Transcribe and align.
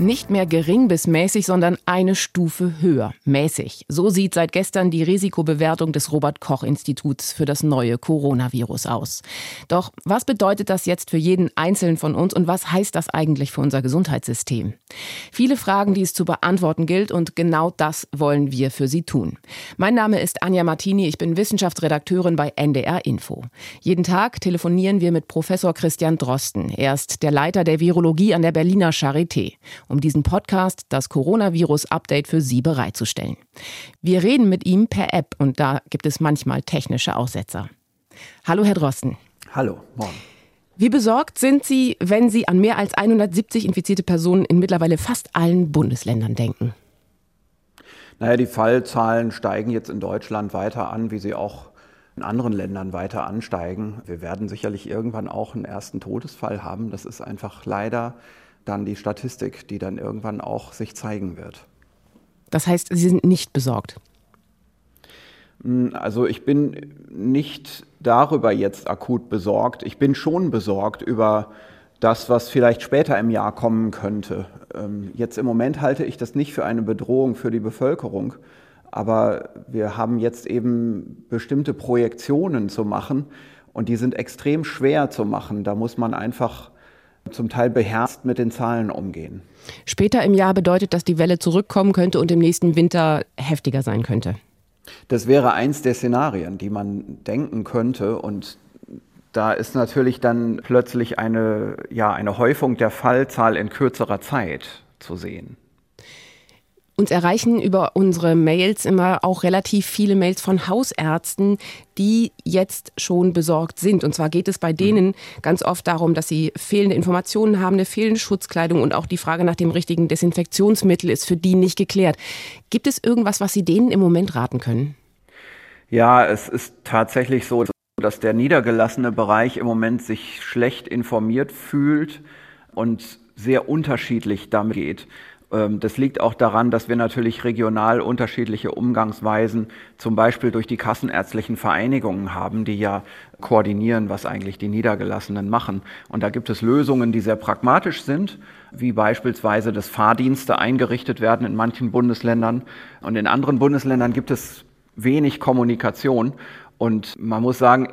Nicht 0.00 0.30
mehr 0.30 0.46
gering 0.46 0.88
bis 0.88 1.06
mäßig, 1.06 1.44
sondern 1.44 1.76
eine 1.84 2.14
Stufe 2.14 2.80
höher. 2.80 3.12
Mäßig. 3.26 3.84
So 3.86 4.08
sieht 4.08 4.32
seit 4.32 4.50
gestern 4.50 4.90
die 4.90 5.02
Risikobewertung 5.02 5.92
des 5.92 6.10
Robert 6.10 6.40
Koch 6.40 6.62
Instituts 6.62 7.34
für 7.34 7.44
das 7.44 7.62
neue 7.62 7.98
Coronavirus 7.98 8.86
aus. 8.86 9.20
Doch 9.68 9.92
was 10.06 10.24
bedeutet 10.24 10.70
das 10.70 10.86
jetzt 10.86 11.10
für 11.10 11.18
jeden 11.18 11.50
Einzelnen 11.54 11.98
von 11.98 12.14
uns 12.14 12.32
und 12.32 12.46
was 12.46 12.72
heißt 12.72 12.94
das 12.94 13.10
eigentlich 13.10 13.52
für 13.52 13.60
unser 13.60 13.82
Gesundheitssystem? 13.82 14.72
Viele 15.32 15.58
Fragen, 15.58 15.92
die 15.92 16.00
es 16.00 16.14
zu 16.14 16.24
beantworten 16.24 16.86
gilt 16.86 17.12
und 17.12 17.36
genau 17.36 17.70
das 17.70 18.08
wollen 18.10 18.52
wir 18.52 18.70
für 18.70 18.88
Sie 18.88 19.02
tun. 19.02 19.36
Mein 19.76 19.94
Name 19.94 20.18
ist 20.20 20.42
Anja 20.42 20.64
Martini, 20.64 21.08
ich 21.08 21.18
bin 21.18 21.36
Wissenschaftsredakteurin 21.36 22.36
bei 22.36 22.54
NDR 22.56 23.04
Info. 23.04 23.44
Jeden 23.82 24.04
Tag 24.04 24.40
telefonieren 24.40 25.02
wir 25.02 25.12
mit 25.12 25.28
Professor 25.28 25.74
Christian 25.74 26.16
Drosten. 26.16 26.70
Er 26.70 26.94
ist 26.94 27.22
der 27.22 27.32
Leiter 27.32 27.64
der 27.64 27.80
Virologie 27.80 28.32
an 28.32 28.40
der 28.40 28.52
Berliner 28.52 28.92
Charité 28.92 29.58
um 29.90 30.00
diesen 30.00 30.22
Podcast 30.22 30.82
das 30.88 31.08
Coronavirus-Update 31.08 32.28
für 32.28 32.40
Sie 32.40 32.62
bereitzustellen. 32.62 33.36
Wir 34.00 34.22
reden 34.22 34.48
mit 34.48 34.66
ihm 34.66 34.86
per 34.86 35.12
App 35.12 35.34
und 35.38 35.60
da 35.60 35.80
gibt 35.90 36.06
es 36.06 36.20
manchmal 36.20 36.62
technische 36.62 37.16
Aussetzer. 37.16 37.68
Hallo, 38.46 38.64
Herr 38.64 38.74
Drosten. 38.74 39.16
Hallo, 39.52 39.80
morgen. 39.96 40.14
Wie 40.76 40.88
besorgt 40.88 41.38
sind 41.38 41.64
Sie, 41.64 41.96
wenn 42.00 42.30
Sie 42.30 42.48
an 42.48 42.58
mehr 42.58 42.78
als 42.78 42.94
170 42.94 43.66
infizierte 43.66 44.02
Personen 44.02 44.44
in 44.44 44.58
mittlerweile 44.58 44.96
fast 44.96 45.36
allen 45.36 45.72
Bundesländern 45.72 46.34
denken? 46.34 46.74
Naja, 48.18 48.36
die 48.36 48.46
Fallzahlen 48.46 49.30
steigen 49.30 49.70
jetzt 49.70 49.90
in 49.90 49.98
Deutschland 49.98 50.54
weiter 50.54 50.90
an, 50.90 51.10
wie 51.10 51.18
sie 51.18 51.34
auch 51.34 51.70
in 52.16 52.22
anderen 52.22 52.52
Ländern 52.52 52.92
weiter 52.92 53.26
ansteigen. 53.26 54.02
Wir 54.04 54.20
werden 54.20 54.48
sicherlich 54.48 54.88
irgendwann 54.88 55.26
auch 55.26 55.54
einen 55.54 55.64
ersten 55.64 56.00
Todesfall 56.00 56.62
haben. 56.62 56.90
Das 56.90 57.06
ist 57.06 57.22
einfach 57.22 57.64
leider 57.64 58.14
dann 58.64 58.84
die 58.84 58.96
Statistik, 58.96 59.68
die 59.68 59.78
dann 59.78 59.98
irgendwann 59.98 60.40
auch 60.40 60.72
sich 60.72 60.94
zeigen 60.94 61.36
wird. 61.36 61.66
Das 62.50 62.66
heißt, 62.66 62.88
Sie 62.90 63.08
sind 63.08 63.24
nicht 63.24 63.52
besorgt? 63.52 63.96
Hm, 65.62 65.90
also 65.94 66.26
ich 66.26 66.44
bin 66.44 66.94
nicht 67.08 67.86
darüber 68.00 68.52
jetzt 68.52 68.88
akut 68.88 69.28
besorgt. 69.28 69.82
Ich 69.82 69.98
bin 69.98 70.14
schon 70.14 70.50
besorgt 70.50 71.02
über 71.02 71.48
das, 72.00 72.30
was 72.30 72.48
vielleicht 72.48 72.82
später 72.82 73.18
im 73.18 73.30
Jahr 73.30 73.54
kommen 73.54 73.90
könnte. 73.90 74.46
Ähm, 74.74 75.10
jetzt 75.14 75.38
im 75.38 75.46
Moment 75.46 75.80
halte 75.80 76.04
ich 76.04 76.16
das 76.16 76.34
nicht 76.34 76.54
für 76.54 76.64
eine 76.64 76.82
Bedrohung 76.82 77.34
für 77.34 77.50
die 77.50 77.60
Bevölkerung, 77.60 78.34
aber 78.90 79.50
wir 79.68 79.96
haben 79.96 80.18
jetzt 80.18 80.46
eben 80.46 81.26
bestimmte 81.28 81.74
Projektionen 81.74 82.68
zu 82.68 82.84
machen 82.84 83.26
und 83.72 83.88
die 83.88 83.96
sind 83.96 84.16
extrem 84.16 84.64
schwer 84.64 85.10
zu 85.10 85.24
machen. 85.24 85.62
Da 85.62 85.74
muss 85.74 85.98
man 85.98 86.14
einfach 86.14 86.70
zum 87.30 87.48
Teil 87.48 87.70
beherzt 87.70 88.24
mit 88.24 88.38
den 88.38 88.50
Zahlen 88.50 88.90
umgehen. 88.90 89.42
Später 89.84 90.22
im 90.24 90.34
Jahr 90.34 90.54
bedeutet, 90.54 90.94
dass 90.94 91.04
die 91.04 91.18
Welle 91.18 91.38
zurückkommen 91.38 91.92
könnte 91.92 92.18
und 92.20 92.30
im 92.30 92.38
nächsten 92.38 92.76
Winter 92.76 93.24
heftiger 93.36 93.82
sein 93.82 94.02
könnte. 94.02 94.36
Das 95.08 95.26
wäre 95.26 95.52
eins 95.52 95.82
der 95.82 95.94
Szenarien, 95.94 96.58
die 96.58 96.70
man 96.70 97.22
denken 97.24 97.64
könnte. 97.64 98.18
Und 98.18 98.58
da 99.32 99.52
ist 99.52 99.74
natürlich 99.74 100.20
dann 100.20 100.60
plötzlich 100.62 101.18
eine, 101.18 101.76
ja, 101.90 102.12
eine 102.12 102.38
Häufung 102.38 102.76
der 102.76 102.90
Fallzahl 102.90 103.56
in 103.56 103.68
kürzerer 103.68 104.20
Zeit 104.20 104.82
zu 104.98 105.16
sehen. 105.16 105.56
Uns 107.00 107.10
erreichen 107.10 107.62
über 107.62 107.92
unsere 107.94 108.34
Mails 108.34 108.84
immer 108.84 109.20
auch 109.24 109.42
relativ 109.42 109.86
viele 109.86 110.14
Mails 110.14 110.42
von 110.42 110.68
Hausärzten, 110.68 111.56
die 111.96 112.30
jetzt 112.44 112.92
schon 112.98 113.32
besorgt 113.32 113.78
sind. 113.78 114.04
Und 114.04 114.14
zwar 114.14 114.28
geht 114.28 114.48
es 114.48 114.58
bei 114.58 114.74
denen 114.74 115.14
ganz 115.40 115.62
oft 115.62 115.86
darum, 115.86 116.12
dass 116.12 116.28
sie 116.28 116.52
fehlende 116.58 116.94
Informationen 116.94 117.58
haben, 117.58 117.76
eine 117.76 117.86
fehlende 117.86 118.20
Schutzkleidung 118.20 118.82
und 118.82 118.94
auch 118.94 119.06
die 119.06 119.16
Frage 119.16 119.44
nach 119.44 119.54
dem 119.54 119.70
richtigen 119.70 120.08
Desinfektionsmittel 120.08 121.08
ist 121.08 121.24
für 121.24 121.38
die 121.38 121.54
nicht 121.54 121.78
geklärt. 121.78 122.18
Gibt 122.68 122.86
es 122.86 123.02
irgendwas, 123.02 123.40
was 123.40 123.54
Sie 123.54 123.64
denen 123.64 123.90
im 123.92 124.00
Moment 124.00 124.34
raten 124.34 124.58
können? 124.58 124.94
Ja, 125.88 126.26
es 126.26 126.50
ist 126.50 126.74
tatsächlich 126.84 127.46
so, 127.46 127.64
dass 127.96 128.20
der 128.20 128.34
niedergelassene 128.34 129.10
Bereich 129.10 129.56
im 129.56 129.64
Moment 129.64 130.02
sich 130.02 130.42
schlecht 130.42 130.86
informiert 130.86 131.50
fühlt 131.50 132.20
und 132.74 133.18
sehr 133.36 133.70
unterschiedlich 133.70 134.50
damit 134.50 134.74
geht. 134.74 135.06
Ähm, 135.52 135.80
das 135.80 135.96
liegt 135.96 136.20
auch 136.20 136.34
daran, 136.34 136.70
dass 136.70 136.88
wir 136.88 136.96
natürlich 136.96 137.44
regional 137.44 138.00
unterschiedliche 138.00 138.72
Umgangsweisen, 138.72 139.68
zum 139.98 140.16
Beispiel 140.16 140.50
durch 140.50 140.66
die 140.66 140.76
kassenärztlichen 140.76 141.56
Vereinigungen 141.56 142.34
haben, 142.34 142.64
die 142.64 142.78
ja 142.78 143.02
koordinieren, 143.40 144.08
was 144.08 144.26
eigentlich 144.26 144.58
die 144.58 144.68
Niedergelassenen 144.68 145.48
machen. 145.48 145.82
Und 146.08 146.22
da 146.22 146.30
gibt 146.30 146.50
es 146.50 146.62
Lösungen, 146.62 147.12
die 147.12 147.20
sehr 147.20 147.36
pragmatisch 147.36 148.02
sind, 148.02 148.38
wie 148.72 148.92
beispielsweise, 148.92 149.72
dass 149.72 149.88
Fahrdienste 149.88 150.58
eingerichtet 150.58 151.20
werden 151.20 151.46
in 151.46 151.56
manchen 151.56 151.90
Bundesländern. 151.90 152.62
Und 153.00 153.16
in 153.16 153.26
anderen 153.26 153.58
Bundesländern 153.58 154.12
gibt 154.12 154.30
es 154.30 154.64
wenig 154.96 155.40
Kommunikation. 155.40 156.34
Und 156.78 157.14
man 157.18 157.42
muss 157.42 157.58
sagen, 157.58 157.88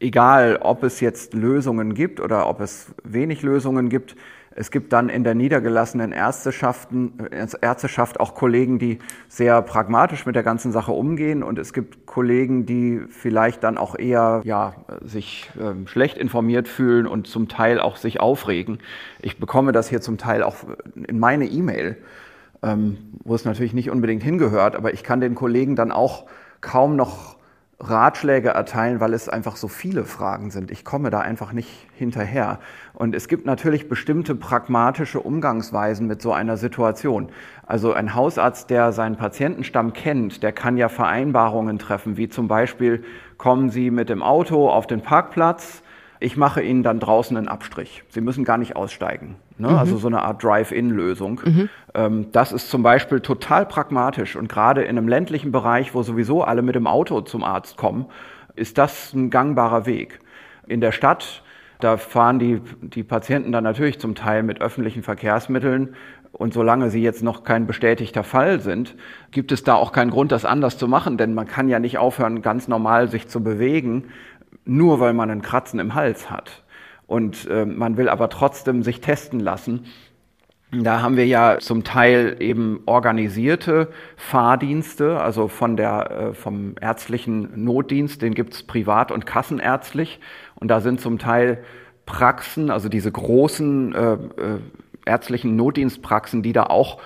egal 0.00 0.58
ob 0.60 0.82
es 0.82 1.00
jetzt 1.00 1.34
Lösungen 1.34 1.94
gibt 1.94 2.20
oder 2.20 2.48
ob 2.48 2.60
es 2.60 2.94
wenig 3.04 3.42
Lösungen 3.42 3.88
gibt, 3.88 4.16
es 4.58 4.72
gibt 4.72 4.92
dann 4.92 5.08
in 5.08 5.22
der 5.22 5.36
niedergelassenen 5.36 6.10
Ärzteshaften, 6.10 7.12
Ärzteschaft 7.60 8.18
auch 8.18 8.34
Kollegen, 8.34 8.80
die 8.80 8.98
sehr 9.28 9.62
pragmatisch 9.62 10.26
mit 10.26 10.34
der 10.34 10.42
ganzen 10.42 10.72
Sache 10.72 10.90
umgehen 10.90 11.44
und 11.44 11.60
es 11.60 11.72
gibt 11.72 12.06
Kollegen, 12.06 12.66
die 12.66 13.02
vielleicht 13.08 13.62
dann 13.62 13.78
auch 13.78 13.96
eher 13.96 14.40
ja, 14.42 14.74
sich 15.00 15.48
äh, 15.60 15.86
schlecht 15.86 16.18
informiert 16.18 16.66
fühlen 16.66 17.06
und 17.06 17.28
zum 17.28 17.46
Teil 17.46 17.78
auch 17.78 17.94
sich 17.94 18.18
aufregen. 18.18 18.80
Ich 19.22 19.38
bekomme 19.38 19.70
das 19.70 19.88
hier 19.88 20.00
zum 20.00 20.18
Teil 20.18 20.42
auch 20.42 20.56
in 21.06 21.20
meine 21.20 21.46
E-Mail, 21.46 21.96
ähm, 22.60 22.98
wo 23.22 23.36
es 23.36 23.44
natürlich 23.44 23.74
nicht 23.74 23.90
unbedingt 23.90 24.24
hingehört, 24.24 24.74
aber 24.74 24.92
ich 24.92 25.04
kann 25.04 25.20
den 25.20 25.36
Kollegen 25.36 25.76
dann 25.76 25.92
auch 25.92 26.26
kaum 26.60 26.96
noch 26.96 27.37
Ratschläge 27.80 28.48
erteilen, 28.48 28.98
weil 28.98 29.14
es 29.14 29.28
einfach 29.28 29.54
so 29.54 29.68
viele 29.68 30.04
Fragen 30.04 30.50
sind. 30.50 30.72
Ich 30.72 30.84
komme 30.84 31.10
da 31.10 31.20
einfach 31.20 31.52
nicht 31.52 31.86
hinterher. 31.94 32.58
Und 32.92 33.14
es 33.14 33.28
gibt 33.28 33.46
natürlich 33.46 33.88
bestimmte 33.88 34.34
pragmatische 34.34 35.20
Umgangsweisen 35.20 36.08
mit 36.08 36.20
so 36.20 36.32
einer 36.32 36.56
Situation. 36.56 37.30
Also 37.66 37.92
ein 37.92 38.16
Hausarzt, 38.16 38.70
der 38.70 38.90
seinen 38.90 39.16
Patientenstamm 39.16 39.92
kennt, 39.92 40.42
der 40.42 40.50
kann 40.50 40.76
ja 40.76 40.88
Vereinbarungen 40.88 41.78
treffen, 41.78 42.16
wie 42.16 42.28
zum 42.28 42.48
Beispiel 42.48 43.04
kommen 43.36 43.70
Sie 43.70 43.92
mit 43.92 44.08
dem 44.08 44.24
Auto 44.24 44.68
auf 44.68 44.88
den 44.88 45.00
Parkplatz, 45.00 45.82
ich 46.20 46.36
mache 46.36 46.62
Ihnen 46.62 46.82
dann 46.82 46.98
draußen 46.98 47.36
einen 47.36 47.46
Abstrich. 47.46 48.02
Sie 48.08 48.20
müssen 48.20 48.42
gar 48.42 48.58
nicht 48.58 48.74
aussteigen. 48.74 49.36
Ne? 49.58 49.68
Mhm. 49.68 49.76
Also 49.76 49.98
so 49.98 50.06
eine 50.06 50.22
Art 50.22 50.42
Drive-In-Lösung. 50.42 51.40
Mhm. 51.44 51.68
Ähm, 51.94 52.26
das 52.32 52.52
ist 52.52 52.70
zum 52.70 52.82
Beispiel 52.82 53.20
total 53.20 53.66
pragmatisch 53.66 54.36
und 54.36 54.48
gerade 54.48 54.82
in 54.82 54.96
einem 54.96 55.08
ländlichen 55.08 55.52
Bereich, 55.52 55.94
wo 55.94 56.02
sowieso 56.02 56.42
alle 56.42 56.62
mit 56.62 56.74
dem 56.74 56.86
Auto 56.86 57.20
zum 57.20 57.42
Arzt 57.42 57.76
kommen, 57.76 58.06
ist 58.54 58.78
das 58.78 59.12
ein 59.14 59.30
gangbarer 59.30 59.86
Weg. 59.86 60.20
In 60.66 60.80
der 60.80 60.92
Stadt, 60.92 61.42
da 61.80 61.96
fahren 61.96 62.38
die, 62.38 62.60
die 62.82 63.02
Patienten 63.04 63.52
dann 63.52 63.64
natürlich 63.64 63.98
zum 63.98 64.14
Teil 64.14 64.42
mit 64.42 64.60
öffentlichen 64.60 65.02
Verkehrsmitteln 65.02 65.94
und 66.32 66.52
solange 66.52 66.90
sie 66.90 67.02
jetzt 67.02 67.22
noch 67.22 67.42
kein 67.42 67.66
bestätigter 67.66 68.24
Fall 68.24 68.60
sind, 68.60 68.96
gibt 69.30 69.50
es 69.52 69.64
da 69.64 69.74
auch 69.74 69.92
keinen 69.92 70.10
Grund, 70.10 70.30
das 70.30 70.44
anders 70.44 70.76
zu 70.78 70.86
machen, 70.86 71.16
denn 71.16 71.34
man 71.34 71.46
kann 71.46 71.68
ja 71.68 71.78
nicht 71.78 71.98
aufhören, 71.98 72.42
ganz 72.42 72.68
normal 72.68 73.08
sich 73.08 73.28
zu 73.28 73.42
bewegen, 73.42 74.04
nur 74.64 75.00
weil 75.00 75.14
man 75.14 75.30
einen 75.30 75.42
Kratzen 75.42 75.80
im 75.80 75.94
Hals 75.94 76.30
hat. 76.30 76.64
Und 77.08 77.48
äh, 77.48 77.64
man 77.64 77.96
will 77.96 78.08
aber 78.08 78.28
trotzdem 78.28 78.84
sich 78.84 79.00
testen 79.00 79.40
lassen. 79.40 79.86
Da 80.70 81.00
haben 81.00 81.16
wir 81.16 81.26
ja 81.26 81.58
zum 81.58 81.82
Teil 81.82 82.36
eben 82.40 82.80
organisierte 82.84 83.88
Fahrdienste, 84.16 85.18
also 85.18 85.48
von 85.48 85.78
der, 85.78 86.10
äh, 86.10 86.34
vom 86.34 86.74
ärztlichen 86.78 87.64
Notdienst, 87.64 88.20
den 88.20 88.34
gibt's 88.34 88.62
privat 88.62 89.10
und 89.10 89.24
kassenärztlich. 89.24 90.20
Und 90.56 90.68
da 90.68 90.80
sind 90.82 91.00
zum 91.00 91.18
Teil 91.18 91.64
Praxen, 92.04 92.70
also 92.70 92.90
diese 92.90 93.10
großen 93.10 93.94
äh, 93.94 94.12
äh, 94.12 94.18
ärztlichen 95.06 95.56
Notdienstpraxen, 95.56 96.42
die 96.42 96.52
da 96.52 96.64
auch 96.64 97.00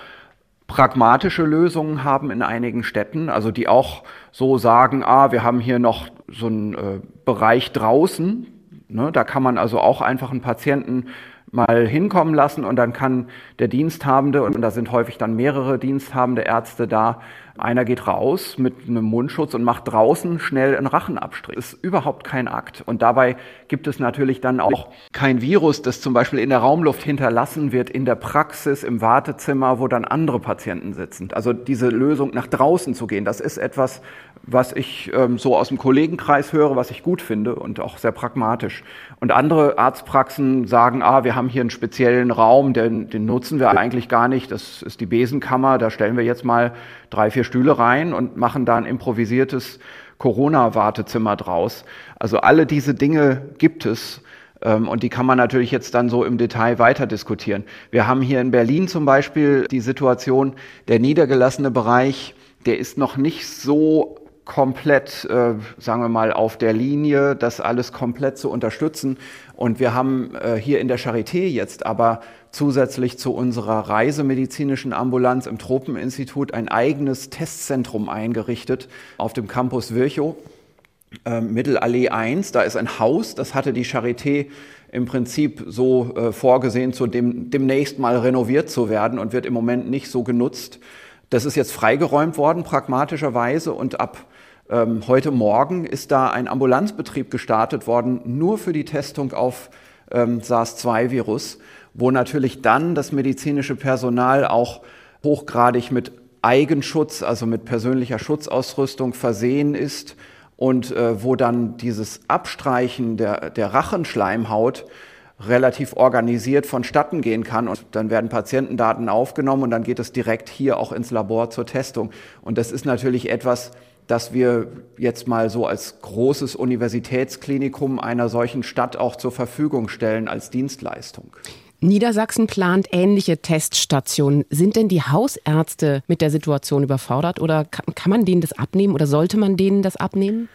pragmatische 0.67 1.43
Lösungen 1.43 2.03
haben 2.03 2.31
in 2.31 2.41
einigen 2.41 2.83
Städten, 2.83 3.29
also 3.29 3.51
die 3.51 3.69
auch 3.69 4.03
so 4.33 4.57
sagen, 4.57 5.03
ah, 5.05 5.31
wir 5.31 5.43
haben 5.43 5.61
hier 5.61 5.79
noch 5.79 6.09
so 6.27 6.47
einen 6.47 6.73
äh, 6.73 6.99
Bereich 7.23 7.71
draußen, 7.71 8.47
ne, 8.87 9.11
da 9.11 9.23
kann 9.23 9.43
man 9.43 9.57
also 9.57 9.79
auch 9.79 10.01
einfach 10.01 10.31
einen 10.31 10.41
Patienten 10.41 11.07
mal 11.51 11.85
hinkommen 11.87 12.33
lassen 12.33 12.65
und 12.65 12.75
dann 12.77 12.93
kann 12.93 13.29
der 13.59 13.67
Diensthabende, 13.67 14.41
und 14.41 14.59
da 14.59 14.71
sind 14.71 14.91
häufig 14.91 15.17
dann 15.17 15.35
mehrere 15.35 15.77
diensthabende 15.77 16.41
Ärzte 16.41 16.87
da, 16.87 17.21
Einer 17.57 17.85
geht 17.85 18.07
raus 18.07 18.57
mit 18.57 18.87
einem 18.87 19.05
Mundschutz 19.05 19.53
und 19.53 19.63
macht 19.63 19.87
draußen 19.87 20.39
schnell 20.39 20.75
einen 20.75 20.87
Rachenabstrich. 20.87 21.55
Das 21.55 21.73
ist 21.73 21.83
überhaupt 21.83 22.23
kein 22.23 22.47
Akt. 22.47 22.81
Und 22.83 23.03
dabei 23.03 23.35
gibt 23.67 23.85
es 23.85 23.99
natürlich 23.99 24.41
dann 24.41 24.59
auch 24.59 24.87
kein 25.11 25.39
Virus, 25.39 25.83
das 25.83 26.01
zum 26.01 26.13
Beispiel 26.13 26.39
in 26.39 26.49
der 26.49 26.59
Raumluft 26.59 27.03
hinterlassen 27.03 27.71
wird, 27.71 27.91
in 27.91 28.05
der 28.05 28.15
Praxis, 28.15 28.83
im 28.83 29.01
Wartezimmer, 29.01 29.77
wo 29.77 29.87
dann 29.87 30.03
andere 30.03 30.39
Patienten 30.39 30.93
sitzen. 30.93 31.29
Also 31.33 31.53
diese 31.53 31.89
Lösung 31.89 32.31
nach 32.33 32.47
draußen 32.47 32.95
zu 32.95 33.05
gehen, 33.05 33.23
das 33.23 33.39
ist 33.39 33.59
etwas, 33.59 34.01
was 34.45 34.73
ich 34.73 35.11
ähm, 35.13 35.37
so 35.37 35.55
aus 35.55 35.69
dem 35.69 35.77
Kollegenkreis 35.77 36.51
höre, 36.53 36.75
was 36.75 36.91
ich 36.91 37.01
gut 37.01 37.21
finde 37.21 37.55
und 37.55 37.79
auch 37.79 37.97
sehr 37.97 38.11
pragmatisch. 38.11 38.83
Und 39.19 39.31
andere 39.31 39.77
Arztpraxen 39.77 40.67
sagen, 40.67 41.01
ah, 41.01 41.23
wir 41.23 41.35
haben 41.35 41.47
hier 41.47 41.61
einen 41.61 41.69
speziellen 41.69 42.31
Raum, 42.31 42.73
den, 42.73 43.09
den 43.09 43.25
nutzen 43.25 43.59
wir 43.59 43.69
eigentlich 43.71 44.09
gar 44.09 44.27
nicht. 44.27 44.51
Das 44.51 44.81
ist 44.81 44.99
die 44.99 45.05
Besenkammer, 45.05 45.77
da 45.77 45.89
stellen 45.89 46.17
wir 46.17 46.23
jetzt 46.25 46.43
mal 46.43 46.73
drei, 47.09 47.31
vier 47.31 47.42
Stühle 47.43 47.77
rein 47.77 48.13
und 48.13 48.37
machen 48.37 48.65
da 48.65 48.75
ein 48.75 48.85
improvisiertes 48.85 49.79
Corona-Wartezimmer 50.17 51.35
draus. 51.35 51.85
Also 52.19 52.39
alle 52.39 52.65
diese 52.65 52.93
Dinge 52.93 53.41
gibt 53.57 53.85
es. 53.85 54.21
Ähm, 54.61 54.87
und 54.87 55.03
die 55.03 55.09
kann 55.09 55.25
man 55.25 55.37
natürlich 55.37 55.71
jetzt 55.71 55.93
dann 55.93 56.09
so 56.09 56.23
im 56.23 56.37
Detail 56.37 56.79
weiter 56.79 57.05
diskutieren. 57.05 57.65
Wir 57.91 58.07
haben 58.07 58.21
hier 58.21 58.41
in 58.41 58.51
Berlin 58.51 58.87
zum 58.87 59.05
Beispiel 59.05 59.67
die 59.69 59.81
Situation, 59.81 60.53
der 60.87 60.99
niedergelassene 60.99 61.71
Bereich, 61.71 62.35
der 62.65 62.79
ist 62.79 62.97
noch 62.97 63.17
nicht 63.17 63.47
so 63.47 64.15
komplett, 64.45 65.25
äh, 65.25 65.53
sagen 65.77 66.01
wir 66.01 66.09
mal, 66.09 66.33
auf 66.33 66.57
der 66.57 66.73
Linie, 66.73 67.35
das 67.35 67.61
alles 67.61 67.93
komplett 67.93 68.37
zu 68.37 68.49
unterstützen. 68.49 69.17
Und 69.63 69.79
wir 69.79 69.93
haben 69.93 70.35
äh, 70.35 70.57
hier 70.57 70.81
in 70.81 70.89
der 70.89 70.99
Charité 70.99 71.47
jetzt 71.47 71.85
aber 71.85 72.19
zusätzlich 72.51 73.17
zu 73.17 73.33
unserer 73.33 73.87
reisemedizinischen 73.87 74.91
Ambulanz 74.91 75.45
im 75.45 75.57
Tropeninstitut 75.57 76.53
ein 76.53 76.67
eigenes 76.67 77.29
Testzentrum 77.29 78.09
eingerichtet 78.09 78.89
auf 79.17 79.31
dem 79.31 79.47
Campus 79.47 79.95
Virchow, 79.95 80.35
äh, 81.23 81.39
Mittelallee 81.39 82.09
1. 82.09 82.51
Da 82.51 82.63
ist 82.63 82.75
ein 82.75 82.99
Haus, 82.99 83.35
das 83.35 83.55
hatte 83.55 83.71
die 83.71 83.85
Charité 83.85 84.47
im 84.91 85.05
Prinzip 85.05 85.63
so 85.65 86.13
äh, 86.17 86.33
vorgesehen, 86.33 86.91
zu 86.91 87.07
dem, 87.07 87.49
demnächst 87.49 87.99
mal 87.99 88.17
renoviert 88.17 88.69
zu 88.69 88.89
werden 88.89 89.17
und 89.17 89.31
wird 89.31 89.45
im 89.45 89.53
Moment 89.53 89.89
nicht 89.89 90.11
so 90.11 90.23
genutzt. 90.23 90.79
Das 91.29 91.45
ist 91.45 91.55
jetzt 91.55 91.71
freigeräumt 91.71 92.37
worden, 92.37 92.63
pragmatischerweise, 92.63 93.71
und 93.71 94.01
ab 94.01 94.25
ähm, 94.69 95.03
heute 95.07 95.31
Morgen 95.31 95.85
ist 95.85 96.11
da 96.11 96.29
ein 96.29 96.47
Ambulanzbetrieb 96.47 97.29
gestartet 97.29 97.85
worden, 97.87 98.21
nur 98.25 98.57
für 98.57 98.73
die 98.73 98.85
Testung 98.85 99.33
auf 99.33 99.69
ähm, 100.11 100.41
SARS-2-Virus, 100.41 101.59
wo 101.93 102.11
natürlich 102.11 102.61
dann 102.61 102.95
das 102.95 103.11
medizinische 103.11 103.75
Personal 103.75 104.45
auch 104.47 104.81
hochgradig 105.23 105.91
mit 105.91 106.11
Eigenschutz, 106.41 107.23
also 107.23 107.45
mit 107.45 107.65
persönlicher 107.65 108.19
Schutzausrüstung 108.19 109.13
versehen 109.13 109.75
ist 109.75 110.15
und 110.55 110.91
äh, 110.91 111.23
wo 111.23 111.35
dann 111.35 111.77
dieses 111.77 112.21
Abstreichen 112.27 113.17
der, 113.17 113.49
der 113.49 113.73
Rachenschleimhaut 113.73 114.85
relativ 115.39 115.95
organisiert 115.95 116.65
vonstatten 116.65 117.21
gehen 117.21 117.43
kann. 117.43 117.67
Und 117.67 117.85
dann 117.91 118.09
werden 118.09 118.29
Patientendaten 118.29 119.09
aufgenommen 119.09 119.63
und 119.63 119.71
dann 119.71 119.83
geht 119.83 119.99
es 119.99 120.11
direkt 120.11 120.49
hier 120.49 120.77
auch 120.77 120.91
ins 120.91 121.11
Labor 121.11 121.49
zur 121.49 121.65
Testung. 121.65 122.11
Und 122.41 122.57
das 122.57 122.71
ist 122.71 122.85
natürlich 122.85 123.29
etwas, 123.29 123.71
dass 124.13 124.31
wir 124.31 124.67
jetzt 124.95 125.27
mal 125.27 125.49
so 125.49 125.65
als 125.65 125.99
großes 126.03 126.55
Universitätsklinikum 126.55 127.99
einer 127.99 128.29
solchen 128.29 128.61
Stadt 128.61 128.95
auch 128.95 129.15
zur 129.15 129.31
Verfügung 129.31 129.89
stellen 129.89 130.27
als 130.27 130.51
Dienstleistung. 130.51 131.35
Niedersachsen 131.79 132.45
plant 132.45 132.89
ähnliche 132.91 133.39
Teststationen. 133.39 134.45
Sind 134.51 134.75
denn 134.75 134.87
die 134.87 135.01
Hausärzte 135.01 136.03
mit 136.05 136.21
der 136.21 136.29
Situation 136.29 136.83
überfordert 136.83 137.41
oder 137.41 137.65
kann 137.65 138.11
man 138.11 138.23
denen 138.23 138.41
das 138.41 138.53
abnehmen 138.53 138.93
oder 138.93 139.07
sollte 139.07 139.37
man 139.37 139.57
denen 139.57 139.81
das 139.81 139.95
abnehmen? 139.95 140.47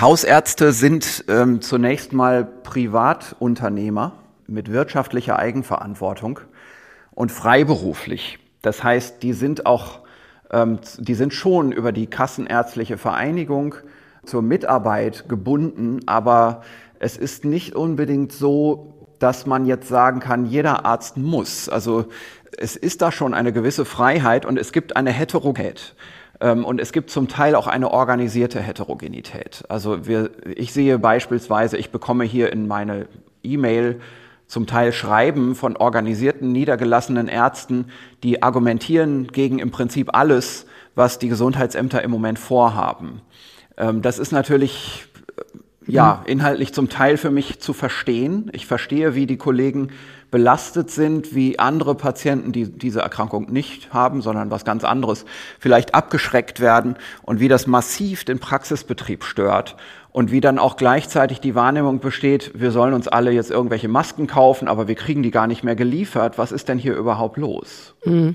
Hausärzte 0.00 0.70
sind 0.70 1.24
ähm, 1.26 1.60
zunächst 1.60 2.12
mal 2.12 2.44
Privatunternehmer 2.44 4.12
mit 4.46 4.70
wirtschaftlicher 4.70 5.40
Eigenverantwortung 5.40 6.38
und 7.10 7.32
freiberuflich. 7.32 8.38
Das 8.62 8.84
heißt, 8.84 9.24
die 9.24 9.32
sind 9.32 9.66
auch 9.66 10.05
die 10.52 11.14
sind 11.14 11.34
schon 11.34 11.72
über 11.72 11.92
die 11.92 12.06
Kassenärztliche 12.06 12.98
Vereinigung 12.98 13.74
zur 14.24 14.42
Mitarbeit 14.42 15.28
gebunden, 15.28 16.00
aber 16.06 16.62
es 16.98 17.16
ist 17.16 17.44
nicht 17.44 17.74
unbedingt 17.74 18.32
so, 18.32 18.94
dass 19.18 19.46
man 19.46 19.66
jetzt 19.66 19.88
sagen 19.88 20.20
kann, 20.20 20.46
jeder 20.46 20.84
Arzt 20.84 21.16
muss. 21.16 21.68
Also 21.68 22.06
es 22.58 22.76
ist 22.76 23.02
da 23.02 23.12
schon 23.12 23.34
eine 23.34 23.52
gewisse 23.52 23.84
Freiheit 23.84 24.44
und 24.44 24.58
es 24.58 24.72
gibt 24.72 24.96
eine 24.96 25.10
Heterogenität. 25.10 25.94
Ähm, 26.40 26.64
und 26.64 26.80
es 26.80 26.92
gibt 26.92 27.10
zum 27.10 27.28
Teil 27.28 27.54
auch 27.54 27.66
eine 27.66 27.90
organisierte 27.90 28.60
Heterogenität. 28.60 29.64
Also 29.68 30.06
wir, 30.06 30.30
ich 30.54 30.72
sehe 30.72 30.98
beispielsweise, 30.98 31.76
ich 31.78 31.90
bekomme 31.90 32.24
hier 32.24 32.52
in 32.52 32.66
meine 32.66 33.06
E-Mail 33.42 34.00
zum 34.46 34.66
Teil 34.66 34.92
Schreiben 34.92 35.54
von 35.54 35.76
organisierten, 35.76 36.52
niedergelassenen 36.52 37.28
Ärzten, 37.28 37.86
die 38.22 38.42
argumentieren 38.42 39.28
gegen 39.28 39.58
im 39.58 39.70
Prinzip 39.70 40.14
alles, 40.14 40.66
was 40.94 41.18
die 41.18 41.28
Gesundheitsämter 41.28 42.02
im 42.02 42.10
Moment 42.10 42.38
vorhaben. 42.38 43.20
Ähm, 43.76 44.02
das 44.02 44.18
ist 44.18 44.32
natürlich 44.32 45.06
ja, 45.86 46.20
mhm. 46.22 46.30
inhaltlich 46.30 46.72
zum 46.72 46.88
Teil 46.88 47.16
für 47.16 47.30
mich 47.30 47.60
zu 47.60 47.72
verstehen. 47.72 48.50
Ich 48.52 48.66
verstehe, 48.66 49.14
wie 49.14 49.26
die 49.26 49.36
Kollegen 49.36 49.90
belastet 50.30 50.90
sind, 50.90 51.34
wie 51.34 51.58
andere 51.58 51.94
Patienten, 51.94 52.52
die 52.52 52.70
diese 52.70 53.00
Erkrankung 53.00 53.52
nicht 53.52 53.92
haben, 53.92 54.22
sondern 54.22 54.50
was 54.50 54.64
ganz 54.64 54.82
anderes, 54.82 55.24
vielleicht 55.60 55.94
abgeschreckt 55.94 56.58
werden 56.60 56.96
und 57.22 57.38
wie 57.38 57.48
das 57.48 57.66
massiv 57.66 58.24
den 58.24 58.40
Praxisbetrieb 58.40 59.22
stört 59.22 59.76
und 60.16 60.32
wie 60.32 60.40
dann 60.40 60.58
auch 60.58 60.78
gleichzeitig 60.78 61.42
die 61.42 61.54
Wahrnehmung 61.54 62.00
besteht, 62.00 62.52
wir 62.54 62.70
sollen 62.70 62.94
uns 62.94 63.06
alle 63.06 63.32
jetzt 63.32 63.50
irgendwelche 63.50 63.88
Masken 63.88 64.26
kaufen, 64.26 64.66
aber 64.66 64.88
wir 64.88 64.94
kriegen 64.94 65.22
die 65.22 65.30
gar 65.30 65.46
nicht 65.46 65.62
mehr 65.62 65.76
geliefert. 65.76 66.38
Was 66.38 66.52
ist 66.52 66.70
denn 66.70 66.78
hier 66.78 66.96
überhaupt 66.96 67.36
los? 67.36 67.94
Mhm. 68.06 68.34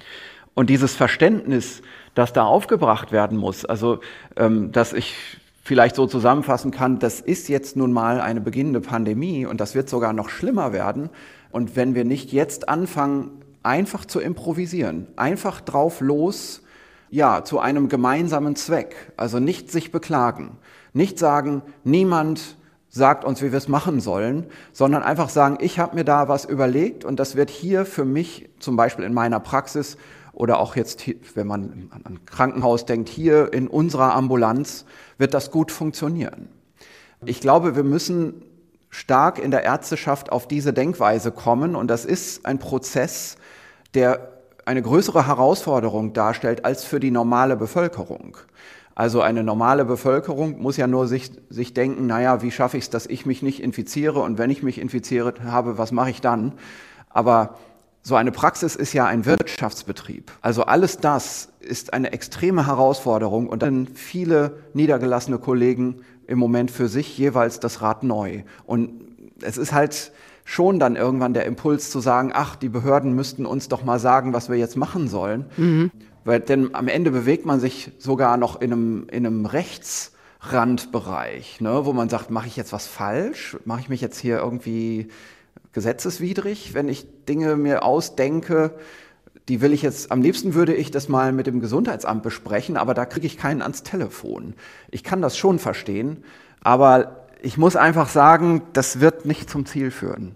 Und 0.54 0.69
dieses 0.69 0.95
Verständnis, 0.95 1.81
das 2.13 2.33
da 2.33 2.44
aufgebracht 2.44 3.12
werden 3.12 3.36
muss, 3.36 3.66
also 3.66 4.00
ähm, 4.36 4.72
dass 4.72 4.94
ich 4.94 5.16
vielleicht 5.63 5.95
so 5.95 6.06
zusammenfassen 6.06 6.69
kann, 6.69 7.00
das 7.00 7.19
ist 7.19 7.50
jetzt 7.50 7.75
nun 7.75 7.92
mal 7.92 8.22
eine 8.22 8.42
beginnende 8.42 8.81
Pandemie 8.81 9.48
und 9.48 9.60
das 9.60 9.74
wird 9.74 9.89
sogar 9.89 10.13
noch 10.13 10.30
schlimmer 10.30 10.74
werden. 10.74 11.10
Und 11.50 11.75
wenn 11.75 11.95
wir 11.95 12.06
nicht 12.06 12.31
jetzt 12.31 12.69
anfangen, 12.69 13.42
einfach 13.63 14.06
zu 14.06 14.19
improvisieren, 14.19 15.07
einfach 15.16 15.62
drauf 15.62 16.00
los, 16.00 16.62
ja, 17.10 17.44
zu 17.44 17.57
einem 17.57 17.89
gemeinsamen 17.89 18.56
Zweck, 18.56 19.13
also 19.18 19.39
nicht 19.39 19.72
sich 19.72 19.92
beklagen, 19.92 20.60
nicht 20.94 21.20
sagen, 21.20 21.62
niemand 21.84 22.58
sagt 22.90 23.24
uns, 23.24 23.42
wie 23.42 23.52
wir 23.52 23.58
es 23.58 23.70
machen 23.70 24.02
sollen, 24.02 24.48
sondern 24.74 25.02
einfach 25.02 25.30
sagen, 25.30 25.58
ich 25.62 25.80
habe 25.80 25.96
mir 25.96 26.04
da 26.04 26.28
was 26.28 26.44
überlegt 26.44 27.06
und 27.06 27.20
das 27.20 27.36
wird 27.36 27.50
hier 27.50 27.86
für 27.86 28.04
mich, 28.04 28.50
zum 28.60 28.76
Beispiel 28.76 29.06
in 29.06 29.14
meiner 29.14 29.40
Praxis 29.40 29.98
oder 30.34 30.60
auch 30.60 30.76
jetzt, 30.76 31.04
wenn 31.36 31.48
man 31.48 31.90
an 31.92 32.02
ein 32.06 32.26
Krankenhaus 32.26 32.86
denkt, 32.86 33.08
hier 33.08 33.54
in 33.54 33.68
unserer 33.68 34.14
Ambulanz 34.14 34.86
wird 35.18 35.33
das 35.33 35.52
gut 35.52 35.71
funktionieren. 35.71 36.50
Ich 37.26 37.40
glaube, 37.40 37.76
wir 37.76 37.83
müssen 37.83 38.44
stark 38.90 39.40
in 39.40 39.52
der 39.52 39.64
Ärzteschaft 39.64 40.31
auf 40.31 40.48
diese 40.48 40.74
Denkweise 40.74 41.31
kommen 41.31 41.76
und 41.78 41.88
das 41.88 42.04
ist 42.04 42.45
ein 42.45 42.60
Prozess, 42.60 43.38
der 43.94 44.31
eine 44.66 44.81
größere 44.81 45.28
Herausforderung 45.28 46.14
darstellt 46.14 46.66
als 46.66 46.83
für 46.83 47.00
die 47.00 47.12
normale 47.12 47.56
Bevölkerung. 47.56 48.38
Also 48.95 49.21
eine 49.21 49.44
normale 49.44 49.86
Bevölkerung 49.86 50.62
muss 50.62 50.78
ja 50.78 50.88
nur 50.88 51.07
sich, 51.07 51.31
sich 51.50 51.74
denken, 51.74 52.07
naja, 52.07 52.42
wie 52.42 52.52
schaffe 52.52 52.78
ich 52.78 52.83
es, 52.86 52.90
dass 52.90 53.06
ich 53.06 53.26
mich 53.26 53.42
nicht 53.42 53.62
infiziere 53.62 54.19
und 54.19 54.38
wenn 54.38 54.50
ich 54.50 54.64
mich 54.64 54.80
infiziert 54.80 55.42
habe, 55.44 55.78
was 55.78 55.92
mache 55.92 56.10
ich 56.10 56.21
dann? 56.21 56.54
Aber 57.10 57.56
so 58.04 58.16
eine 58.16 58.31
Praxis 58.31 58.76
ist 58.76 58.94
ja 58.94 59.06
ein 59.06 59.26
Wirtschaftsbetrieb. 59.26 60.31
Also 60.42 60.64
alles 60.64 60.98
das 60.98 61.50
ist 61.60 61.94
eine 61.94 62.12
extreme 62.14 62.68
Herausforderung 62.68 63.48
und 63.48 63.62
dann 63.62 63.88
viele 63.88 64.57
niedergelassene 64.74 65.38
Kollegen 65.38 66.02
im 66.28 66.40
Moment 66.40 66.71
für 66.71 66.88
sich 66.88 67.18
jeweils 67.18 67.60
das 67.60 67.81
Rad 67.81 68.04
neu. 68.04 68.44
Und 68.66 68.90
es 69.42 69.57
ist 69.57 69.71
halt 69.71 70.12
schon 70.45 70.80
dann 70.80 70.95
irgendwann 70.95 71.33
der 71.33 71.45
Impuls 71.45 71.92
zu 71.92 72.00
sagen, 72.00 72.31
ach, 72.33 72.56
die 72.56 72.69
Behörden 72.69 73.14
müssten 73.14 73.45
uns 73.45 73.68
doch 73.68 73.83
mal 73.83 74.00
sagen, 74.00 74.33
was 74.33 74.50
wir 74.50 74.57
jetzt 74.57 74.78
machen 74.78 75.07
sollen. 75.07 75.45
Mhm. 75.57 75.92
Weil, 76.23 76.40
denn 76.40 76.73
am 76.75 76.87
Ende 76.87 77.11
bewegt 77.11 77.45
man 77.45 77.59
sich 77.59 77.92
sogar 77.97 78.37
noch 78.37 78.61
in 78.61 78.71
einem, 78.71 79.07
in 79.09 79.25
einem 79.25 79.45
Rechtsrandbereich, 79.45 81.59
ne, 81.61 81.85
wo 81.85 81.94
man 81.94 82.09
sagt, 82.09 82.30
mache 82.30 82.47
ich 82.47 82.56
jetzt 82.56 82.73
was 82.73 82.87
falsch? 82.87 83.57
Mache 83.66 83.81
ich 83.81 83.90
mich 83.90 84.01
jetzt 84.01 84.19
hier 84.19 84.37
irgendwie 84.37 85.09
gesetzeswidrig, 85.73 86.73
wenn 86.73 86.90
ich 86.90 87.06
Dinge 87.28 87.56
mir 87.56 87.83
ausdenke, 87.83 88.75
die 89.47 89.61
will 89.61 89.73
ich 89.73 89.81
jetzt, 89.81 90.11
am 90.11 90.21
liebsten 90.21 90.54
würde 90.54 90.75
ich 90.75 90.92
das 90.92 91.09
mal 91.09 91.31
mit 91.31 91.47
dem 91.47 91.59
Gesundheitsamt 91.59 92.23
besprechen, 92.23 92.78
aber 92.78 92.94
da 92.94 93.06
kriege 93.06 93.25
ich 93.25 93.37
keinen 93.37 93.61
ans 93.61 93.83
Telefon. 93.83 94.54
Ich 94.92 95.04
kann 95.04 95.21
das 95.21 95.37
schon 95.37 95.59
verstehen, 95.59 96.23
aber 96.61 97.28
ich 97.42 97.57
muss 97.57 97.75
einfach 97.75 98.07
sagen, 98.07 98.61
das 98.73 98.99
wird 98.99 99.25
nicht 99.25 99.49
zum 99.49 99.66
Ziel 99.66 99.92
führen. 99.92 100.35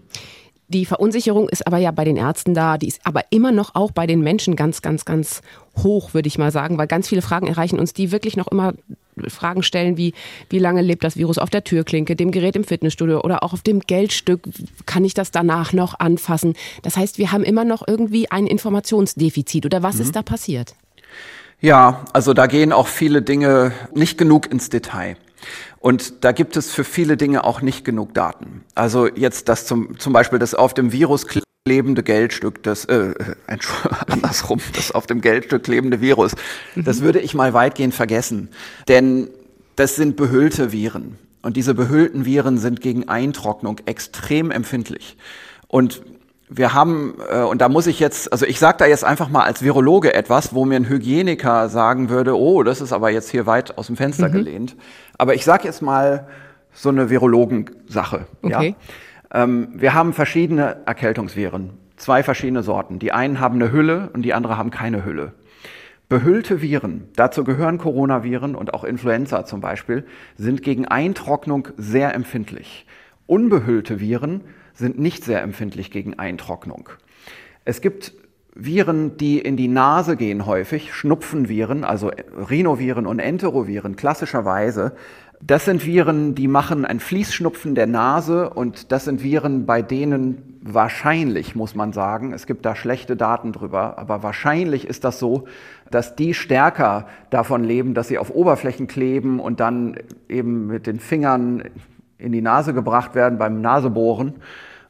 Die 0.68 0.84
Verunsicherung 0.84 1.48
ist 1.48 1.66
aber 1.66 1.78
ja 1.78 1.92
bei 1.92 2.04
den 2.04 2.16
Ärzten 2.16 2.52
da, 2.52 2.76
die 2.76 2.88
ist 2.88 3.00
aber 3.04 3.22
immer 3.30 3.52
noch 3.52 3.74
auch 3.74 3.92
bei 3.92 4.06
den 4.06 4.20
Menschen 4.20 4.56
ganz, 4.56 4.82
ganz, 4.82 5.04
ganz 5.04 5.42
hoch, 5.76 6.12
würde 6.12 6.26
ich 6.26 6.38
mal 6.38 6.50
sagen, 6.50 6.76
weil 6.76 6.88
ganz 6.88 7.08
viele 7.08 7.22
Fragen 7.22 7.46
erreichen 7.46 7.78
uns, 7.78 7.92
die 7.92 8.10
wirklich 8.10 8.36
noch 8.36 8.48
immer 8.48 8.74
Fragen 9.28 9.62
stellen 9.62 9.96
wie, 9.96 10.12
wie 10.50 10.58
lange 10.58 10.82
lebt 10.82 11.04
das 11.04 11.16
Virus 11.16 11.38
auf 11.38 11.50
der 11.50 11.64
Türklinke, 11.64 12.16
dem 12.16 12.32
Gerät 12.32 12.56
im 12.56 12.64
Fitnessstudio 12.64 13.20
oder 13.20 13.42
auch 13.42 13.52
auf 13.52 13.62
dem 13.62 13.80
Geldstück, 13.80 14.42
kann 14.86 15.04
ich 15.04 15.14
das 15.14 15.30
danach 15.30 15.72
noch 15.72 15.98
anfassen? 15.98 16.54
Das 16.82 16.96
heißt, 16.96 17.18
wir 17.18 17.32
haben 17.32 17.44
immer 17.44 17.64
noch 17.64 17.86
irgendwie 17.86 18.30
ein 18.30 18.46
Informationsdefizit 18.46 19.66
oder 19.66 19.82
was 19.82 19.96
mhm. 19.96 20.02
ist 20.02 20.16
da 20.16 20.22
passiert? 20.22 20.74
Ja, 21.60 22.04
also 22.12 22.34
da 22.34 22.46
gehen 22.46 22.72
auch 22.72 22.88
viele 22.88 23.22
Dinge 23.22 23.72
nicht 23.94 24.18
genug 24.18 24.50
ins 24.50 24.68
Detail. 24.68 25.16
Und 25.86 26.24
da 26.24 26.32
gibt 26.32 26.56
es 26.56 26.72
für 26.72 26.82
viele 26.82 27.16
Dinge 27.16 27.44
auch 27.44 27.62
nicht 27.62 27.84
genug 27.84 28.12
Daten. 28.12 28.64
Also 28.74 29.06
jetzt 29.06 29.48
das 29.48 29.66
zum, 29.66 30.00
zum 30.00 30.12
Beispiel 30.12 30.40
das 30.40 30.52
auf 30.52 30.74
dem 30.74 30.90
Virus 30.90 31.28
klebende 31.64 32.02
Geldstück, 32.02 32.60
das, 32.64 32.86
äh, 32.86 33.14
andersrum, 34.08 34.60
das 34.74 34.90
auf 34.90 35.06
dem 35.06 35.20
Geldstück 35.20 35.62
klebende 35.62 36.00
Virus, 36.00 36.34
das 36.74 37.02
würde 37.02 37.20
ich 37.20 37.34
mal 37.34 37.54
weitgehend 37.54 37.94
vergessen. 37.94 38.48
Denn 38.88 39.28
das 39.76 39.94
sind 39.94 40.16
behüllte 40.16 40.72
Viren. 40.72 41.18
Und 41.42 41.56
diese 41.56 41.72
behüllten 41.72 42.24
Viren 42.24 42.58
sind 42.58 42.80
gegen 42.80 43.08
Eintrocknung 43.08 43.80
extrem 43.86 44.50
empfindlich. 44.50 45.16
Und 45.68 46.02
wir 46.48 46.74
haben, 46.74 47.14
äh, 47.30 47.42
und 47.42 47.60
da 47.60 47.68
muss 47.68 47.86
ich 47.86 47.98
jetzt, 47.98 48.30
also 48.32 48.46
ich 48.46 48.58
sage 48.58 48.78
da 48.78 48.86
jetzt 48.86 49.04
einfach 49.04 49.28
mal 49.28 49.44
als 49.44 49.62
Virologe 49.62 50.14
etwas, 50.14 50.54
wo 50.54 50.64
mir 50.64 50.76
ein 50.76 50.88
Hygieniker 50.88 51.68
sagen 51.68 52.08
würde, 52.08 52.38
oh, 52.38 52.62
das 52.62 52.80
ist 52.80 52.92
aber 52.92 53.10
jetzt 53.10 53.30
hier 53.30 53.46
weit 53.46 53.78
aus 53.78 53.88
dem 53.88 53.96
Fenster 53.96 54.28
mhm. 54.28 54.32
gelehnt. 54.32 54.76
Aber 55.18 55.34
ich 55.34 55.44
sage 55.44 55.64
jetzt 55.64 55.82
mal 55.82 56.28
so 56.72 56.88
eine 56.90 57.10
Virologensache. 57.10 58.26
Okay. 58.42 58.76
Ja? 59.32 59.42
Ähm, 59.42 59.68
wir 59.74 59.94
haben 59.94 60.12
verschiedene 60.12 60.78
Erkältungsviren, 60.86 61.70
zwei 61.96 62.22
verschiedene 62.22 62.62
Sorten. 62.62 62.98
Die 62.98 63.12
einen 63.12 63.40
haben 63.40 63.56
eine 63.56 63.72
Hülle 63.72 64.10
und 64.12 64.22
die 64.22 64.34
andere 64.34 64.56
haben 64.56 64.70
keine 64.70 65.04
Hülle. 65.04 65.32
Behüllte 66.08 66.62
Viren, 66.62 67.08
dazu 67.16 67.42
gehören 67.42 67.78
Coronaviren 67.78 68.54
und 68.54 68.72
auch 68.72 68.84
Influenza 68.84 69.44
zum 69.44 69.60
Beispiel, 69.60 70.06
sind 70.36 70.62
gegen 70.62 70.86
Eintrocknung 70.86 71.66
sehr 71.76 72.14
empfindlich. 72.14 72.86
Unbehüllte 73.26 73.98
Viren 73.98 74.42
sind 74.76 74.98
nicht 74.98 75.24
sehr 75.24 75.42
empfindlich 75.42 75.90
gegen 75.90 76.18
Eintrocknung. 76.18 76.88
Es 77.64 77.80
gibt 77.80 78.12
Viren, 78.54 79.18
die 79.18 79.38
in 79.38 79.56
die 79.56 79.68
Nase 79.68 80.16
gehen 80.16 80.46
häufig, 80.46 80.94
Schnupfenviren, 80.94 81.84
also 81.84 82.10
Rhinoviren 82.48 83.06
und 83.06 83.18
Enteroviren 83.18 83.96
klassischerweise. 83.96 84.92
Das 85.42 85.66
sind 85.66 85.84
Viren, 85.84 86.34
die 86.34 86.48
machen 86.48 86.86
ein 86.86 86.98
Fließschnupfen 86.98 87.74
der 87.74 87.86
Nase 87.86 88.48
und 88.48 88.92
das 88.92 89.04
sind 89.04 89.22
Viren, 89.22 89.66
bei 89.66 89.82
denen 89.82 90.58
wahrscheinlich, 90.62 91.54
muss 91.54 91.74
man 91.74 91.92
sagen, 91.92 92.32
es 92.32 92.46
gibt 92.46 92.64
da 92.64 92.74
schlechte 92.74 93.16
Daten 93.16 93.52
drüber, 93.52 93.98
aber 93.98 94.22
wahrscheinlich 94.22 94.86
ist 94.86 95.04
das 95.04 95.18
so, 95.18 95.44
dass 95.90 96.16
die 96.16 96.32
stärker 96.32 97.06
davon 97.28 97.62
leben, 97.62 97.92
dass 97.92 98.08
sie 98.08 98.16
auf 98.16 98.30
Oberflächen 98.30 98.86
kleben 98.86 99.38
und 99.38 99.60
dann 99.60 99.98
eben 100.28 100.66
mit 100.68 100.86
den 100.86 100.98
Fingern 100.98 101.64
in 102.16 102.32
die 102.32 102.42
Nase 102.42 102.72
gebracht 102.72 103.14
werden 103.14 103.38
beim 103.38 103.60
Nasebohren 103.60 104.36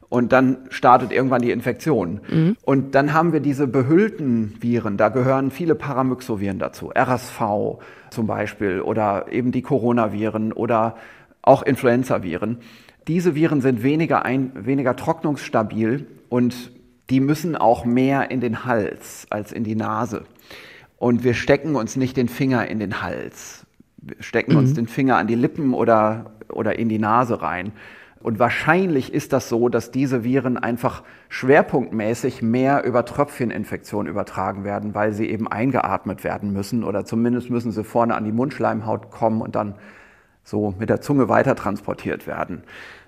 und 0.09 0.31
dann 0.31 0.57
startet 0.69 1.11
irgendwann 1.11 1.41
die 1.41 1.51
Infektion. 1.51 2.21
Mhm. 2.29 2.57
Und 2.63 2.95
dann 2.95 3.13
haben 3.13 3.33
wir 3.33 3.39
diese 3.39 3.67
behüllten 3.67 4.55
Viren, 4.59 4.97
da 4.97 5.09
gehören 5.09 5.51
viele 5.51 5.75
Paramyxoviren 5.75 6.59
dazu, 6.59 6.91
RSV 6.97 7.79
zum 8.09 8.27
Beispiel 8.27 8.81
oder 8.81 9.31
eben 9.31 9.51
die 9.51 9.61
Coronaviren 9.61 10.53
oder 10.53 10.95
auch 11.41 11.63
Influenzaviren. 11.63 12.59
Diese 13.07 13.35
Viren 13.35 13.61
sind 13.61 13.83
weniger, 13.83 14.25
ein, 14.25 14.51
weniger 14.55 14.95
trocknungsstabil 14.95 16.07
und 16.29 16.71
die 17.09 17.19
müssen 17.19 17.55
auch 17.55 17.85
mehr 17.85 18.31
in 18.31 18.41
den 18.41 18.65
Hals 18.65 19.27
als 19.29 19.51
in 19.51 19.63
die 19.63 19.75
Nase. 19.75 20.23
Und 20.97 21.23
wir 21.23 21.33
stecken 21.33 21.75
uns 21.75 21.95
nicht 21.95 22.17
den 22.17 22.27
Finger 22.27 22.67
in 22.67 22.79
den 22.79 23.01
Hals. 23.01 23.65
Wir 23.97 24.21
stecken 24.21 24.53
mhm. 24.53 24.59
uns 24.59 24.73
den 24.73 24.87
Finger 24.87 25.17
an 25.17 25.27
die 25.27 25.35
Lippen 25.35 25.73
oder, 25.73 26.31
oder 26.49 26.79
in 26.79 26.89
die 26.89 26.99
Nase 26.99 27.41
rein. 27.41 27.71
Und 28.27 28.39
wahrscheinlich 28.39 29.13
ist 29.13 29.31
das 29.31 29.47
so, 29.47 29.69
dass 29.69 29.89
diese 29.89 30.25
Viren 30.25 30.57
einfach 30.57 31.03
schwerpunktmäßig 31.29 32.41
mehr 32.41 32.83
über 32.83 33.05
Tröpfcheninfektionen 33.05 34.11
übertragen 34.11 34.65
werden, 34.65 34.93
weil 34.93 35.13
sie 35.13 35.29
eben 35.29 35.47
eingeatmet 35.47 36.25
werden 36.25 36.51
müssen 36.51 36.83
oder 36.83 37.05
zumindest 37.05 37.49
müssen 37.49 37.71
sie 37.71 37.85
vorne 37.85 38.15
an 38.15 38.25
die 38.25 38.33
Mundschleimhaut 38.33 39.11
kommen 39.11 39.39
und 39.39 39.55
dann 39.55 39.75
so 40.43 40.73
mit 40.77 40.89
der 40.89 40.99
Zunge 40.99 41.29
weiter 41.29 41.55
transportiert 41.55 42.27
werden. 42.27 42.63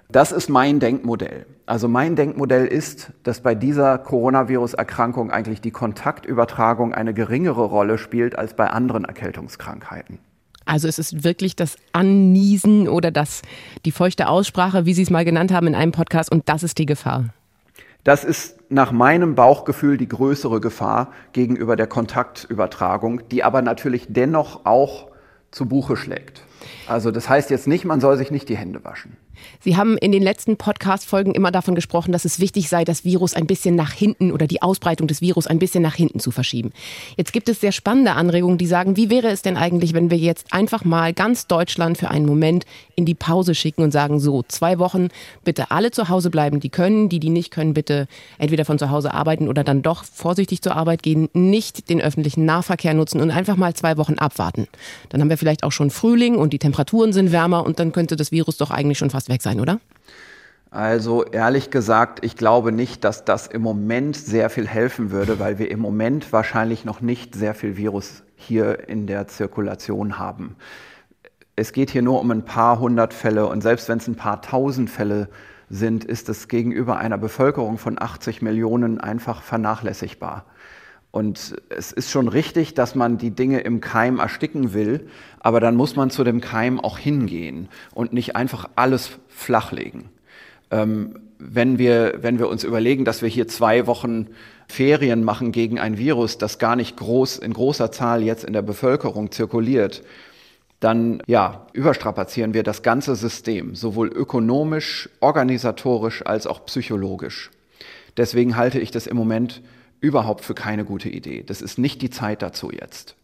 Das 0.09 0.31
ist 0.31 0.47
mein 0.47 0.79
Denkmodell. 0.79 1.47
Also 1.65 1.89
mein 1.89 2.15
Denkmodell 2.15 2.65
ist, 2.65 3.11
dass 3.23 3.41
bei 3.41 3.55
dieser 3.55 3.97
Coronavirus-Erkrankung 3.97 5.31
eigentlich 5.31 5.59
die 5.59 5.71
Kontaktübertragung 5.71 6.93
eine 6.93 7.13
geringere 7.13 7.65
Rolle 7.65 7.97
spielt 7.97 8.39
als 8.39 8.53
bei 8.53 8.69
anderen 8.69 9.03
Erkältungskrankheiten. 9.03 10.19
Also 10.69 10.87
es 10.87 10.99
ist 10.99 11.23
wirklich 11.23 11.55
das 11.55 11.77
Anniesen 11.93 12.87
oder 12.87 13.09
das, 13.09 13.41
die 13.85 13.91
feuchte 13.91 14.27
Aussprache, 14.27 14.85
wie 14.85 14.93
Sie 14.93 15.01
es 15.01 15.09
mal 15.09 15.25
genannt 15.25 15.51
haben 15.51 15.65
in 15.65 15.73
einem 15.73 15.91
Podcast, 15.91 16.31
und 16.31 16.47
das 16.47 16.61
ist 16.61 16.77
die 16.77 16.85
Gefahr. 16.85 17.25
Das 18.03 18.23
ist 18.23 18.55
nach 18.69 18.91
meinem 18.91 19.33
Bauchgefühl 19.33 19.97
die 19.97 20.07
größere 20.07 20.61
Gefahr 20.61 21.11
gegenüber 21.33 21.75
der 21.75 21.87
Kontaktübertragung, 21.87 23.27
die 23.29 23.43
aber 23.43 23.63
natürlich 23.63 24.05
dennoch 24.09 24.65
auch 24.67 25.07
zu 25.49 25.65
Buche 25.65 25.97
schlägt. 25.97 26.43
Also 26.87 27.11
das 27.11 27.29
heißt 27.29 27.49
jetzt 27.49 27.67
nicht, 27.67 27.85
man 27.85 28.01
soll 28.01 28.17
sich 28.17 28.31
nicht 28.31 28.49
die 28.49 28.57
Hände 28.57 28.83
waschen. 28.83 29.17
Sie 29.61 29.77
haben 29.77 29.97
in 29.97 30.11
den 30.11 30.23
letzten 30.23 30.57
Podcast-Folgen 30.57 31.33
immer 31.33 31.51
davon 31.51 31.75
gesprochen, 31.75 32.11
dass 32.11 32.25
es 32.25 32.39
wichtig 32.39 32.69
sei, 32.69 32.83
das 32.83 33.03
Virus 33.03 33.33
ein 33.33 33.47
bisschen 33.47 33.75
nach 33.75 33.91
hinten 33.91 34.31
oder 34.31 34.47
die 34.47 34.61
Ausbreitung 34.61 35.07
des 35.07 35.21
Virus 35.21 35.47
ein 35.47 35.59
bisschen 35.59 35.83
nach 35.83 35.95
hinten 35.95 36.19
zu 36.19 36.31
verschieben. 36.31 36.71
Jetzt 37.17 37.33
gibt 37.33 37.49
es 37.49 37.61
sehr 37.61 37.71
spannende 37.71 38.13
Anregungen, 38.13 38.57
die 38.57 38.67
sagen, 38.67 38.95
wie 38.97 39.09
wäre 39.09 39.29
es 39.29 39.41
denn 39.41 39.57
eigentlich, 39.57 39.93
wenn 39.93 40.11
wir 40.11 40.17
jetzt 40.17 40.53
einfach 40.53 40.83
mal 40.83 41.13
ganz 41.13 41.47
Deutschland 41.47 41.97
für 41.97 42.09
einen 42.09 42.25
Moment 42.25 42.65
in 42.95 43.05
die 43.05 43.15
Pause 43.15 43.55
schicken 43.55 43.83
und 43.83 43.91
sagen, 43.91 44.19
so, 44.19 44.43
zwei 44.47 44.79
Wochen 44.79 45.09
bitte 45.43 45.71
alle 45.71 45.91
zu 45.91 46.09
Hause 46.09 46.29
bleiben, 46.29 46.59
die 46.59 46.69
können, 46.69 47.09
die, 47.09 47.19
die 47.19 47.29
nicht 47.29 47.51
können, 47.51 47.73
bitte 47.73 48.07
entweder 48.37 48.65
von 48.65 48.79
zu 48.79 48.89
Hause 48.89 49.13
arbeiten 49.13 49.47
oder 49.47 49.63
dann 49.63 49.81
doch 49.81 50.03
vorsichtig 50.03 50.61
zur 50.61 50.75
Arbeit 50.75 51.03
gehen, 51.03 51.29
nicht 51.33 51.89
den 51.89 52.01
öffentlichen 52.01 52.45
Nahverkehr 52.45 52.93
nutzen 52.93 53.21
und 53.21 53.31
einfach 53.31 53.55
mal 53.55 53.73
zwei 53.73 53.97
Wochen 53.97 54.15
abwarten. 54.15 54.67
Dann 55.09 55.21
haben 55.21 55.29
wir 55.29 55.37
vielleicht 55.37 55.63
auch 55.63 55.71
schon 55.71 55.89
Frühling 55.89 56.35
und 56.49 56.53
die 56.53 56.57
Temperaturen 56.57 57.13
sind 57.13 57.31
wärmer 57.31 57.63
und 57.63 57.77
dann 57.77 57.91
könnte 57.91 58.15
das 58.15 58.31
Virus 58.31 58.57
doch 58.57 58.71
eigentlich 58.71 58.97
schon 58.97 59.11
fast 59.11 59.29
weg 59.29 59.43
sein, 59.43 59.59
oder? 59.59 59.79
Also 60.71 61.23
ehrlich 61.25 61.69
gesagt, 61.69 62.25
ich 62.25 62.35
glaube 62.35 62.71
nicht, 62.71 63.03
dass 63.03 63.23
das 63.23 63.45
im 63.45 63.61
Moment 63.61 64.15
sehr 64.15 64.49
viel 64.49 64.67
helfen 64.67 65.11
würde, 65.11 65.37
weil 65.37 65.59
wir 65.59 65.69
im 65.69 65.79
Moment 65.79 66.33
wahrscheinlich 66.33 66.85
noch 66.85 67.01
nicht 67.01 67.35
sehr 67.35 67.53
viel 67.53 67.77
Virus 67.77 68.23
hier 68.35 68.89
in 68.89 69.05
der 69.05 69.27
Zirkulation 69.27 70.17
haben. 70.17 70.55
Es 71.55 71.71
geht 71.71 71.91
hier 71.91 72.01
nur 72.01 72.19
um 72.19 72.31
ein 72.31 72.45
paar 72.45 72.79
hundert 72.79 73.13
Fälle 73.13 73.45
und 73.45 73.61
selbst 73.61 73.87
wenn 73.87 73.99
es 73.99 74.07
ein 74.07 74.15
paar 74.15 74.41
tausend 74.41 74.89
Fälle 74.89 75.29
sind, 75.69 76.03
ist 76.03 76.29
es 76.29 76.47
gegenüber 76.47 76.97
einer 76.97 77.19
Bevölkerung 77.19 77.77
von 77.77 78.01
80 78.01 78.41
Millionen 78.41 78.99
einfach 78.99 79.43
vernachlässigbar. 79.43 80.45
Und 81.11 81.55
es 81.69 81.91
ist 81.91 82.11
schon 82.11 82.27
richtig, 82.27 82.75
dass 82.75 82.93
man 82.93 83.17
die 83.17 83.31
Dinge 83.31 83.61
im 83.61 83.81
Keim 83.81 84.19
ersticken 84.19 84.73
will, 84.73 85.07
aber 85.39 85.59
dann 85.59 85.75
muss 85.75 85.95
man 85.95 86.11
zu 86.11 86.23
dem 86.23 86.39
Keim 86.39 86.79
auch 86.79 86.99
hingehen 86.99 87.67
und 87.93 88.13
nicht 88.13 88.35
einfach 88.35 88.69
alles 88.75 89.17
flachlegen. 89.27 90.09
Ähm, 90.69 91.15
wenn, 91.39 91.79
wir, 91.79 92.19
wenn 92.21 92.37
wir 92.37 92.47
uns 92.47 92.63
überlegen, 92.63 93.05
dass 93.05 93.21
wir 93.21 93.29
hier 93.29 93.47
zwei 93.47 93.87
Wochen 93.87 94.27
Ferien 94.67 95.23
machen 95.23 95.51
gegen 95.51 95.79
ein 95.79 95.97
Virus, 95.97 96.37
das 96.37 96.59
gar 96.59 96.75
nicht 96.75 96.97
groß, 96.97 97.39
in 97.39 97.53
großer 97.53 97.91
Zahl 97.91 98.21
jetzt 98.21 98.43
in 98.43 98.53
der 98.53 98.61
Bevölkerung 98.61 99.31
zirkuliert, 99.31 100.03
dann 100.79 101.23
ja, 101.25 101.65
überstrapazieren 101.73 102.53
wir 102.53 102.63
das 102.63 102.83
ganze 102.83 103.15
System, 103.15 103.73
sowohl 103.73 104.09
ökonomisch, 104.09 105.09
organisatorisch 105.21 106.25
als 106.25 106.45
auch 106.45 106.65
psychologisch. 106.65 107.49
Deswegen 108.15 108.55
halte 108.55 108.79
ich 108.79 108.91
das 108.91 109.07
im 109.07 109.17
Moment 109.17 109.61
überhaupt 110.01 110.43
für 110.43 110.55
keine 110.55 110.85
gute 110.85 111.09
Idee. 111.09 111.43
Das 111.43 111.61
ist 111.61 111.77
nicht 111.77 112.01
die 112.01 112.09
Zeit 112.09 112.41
dazu 112.41 112.71
jetzt. 112.71 113.15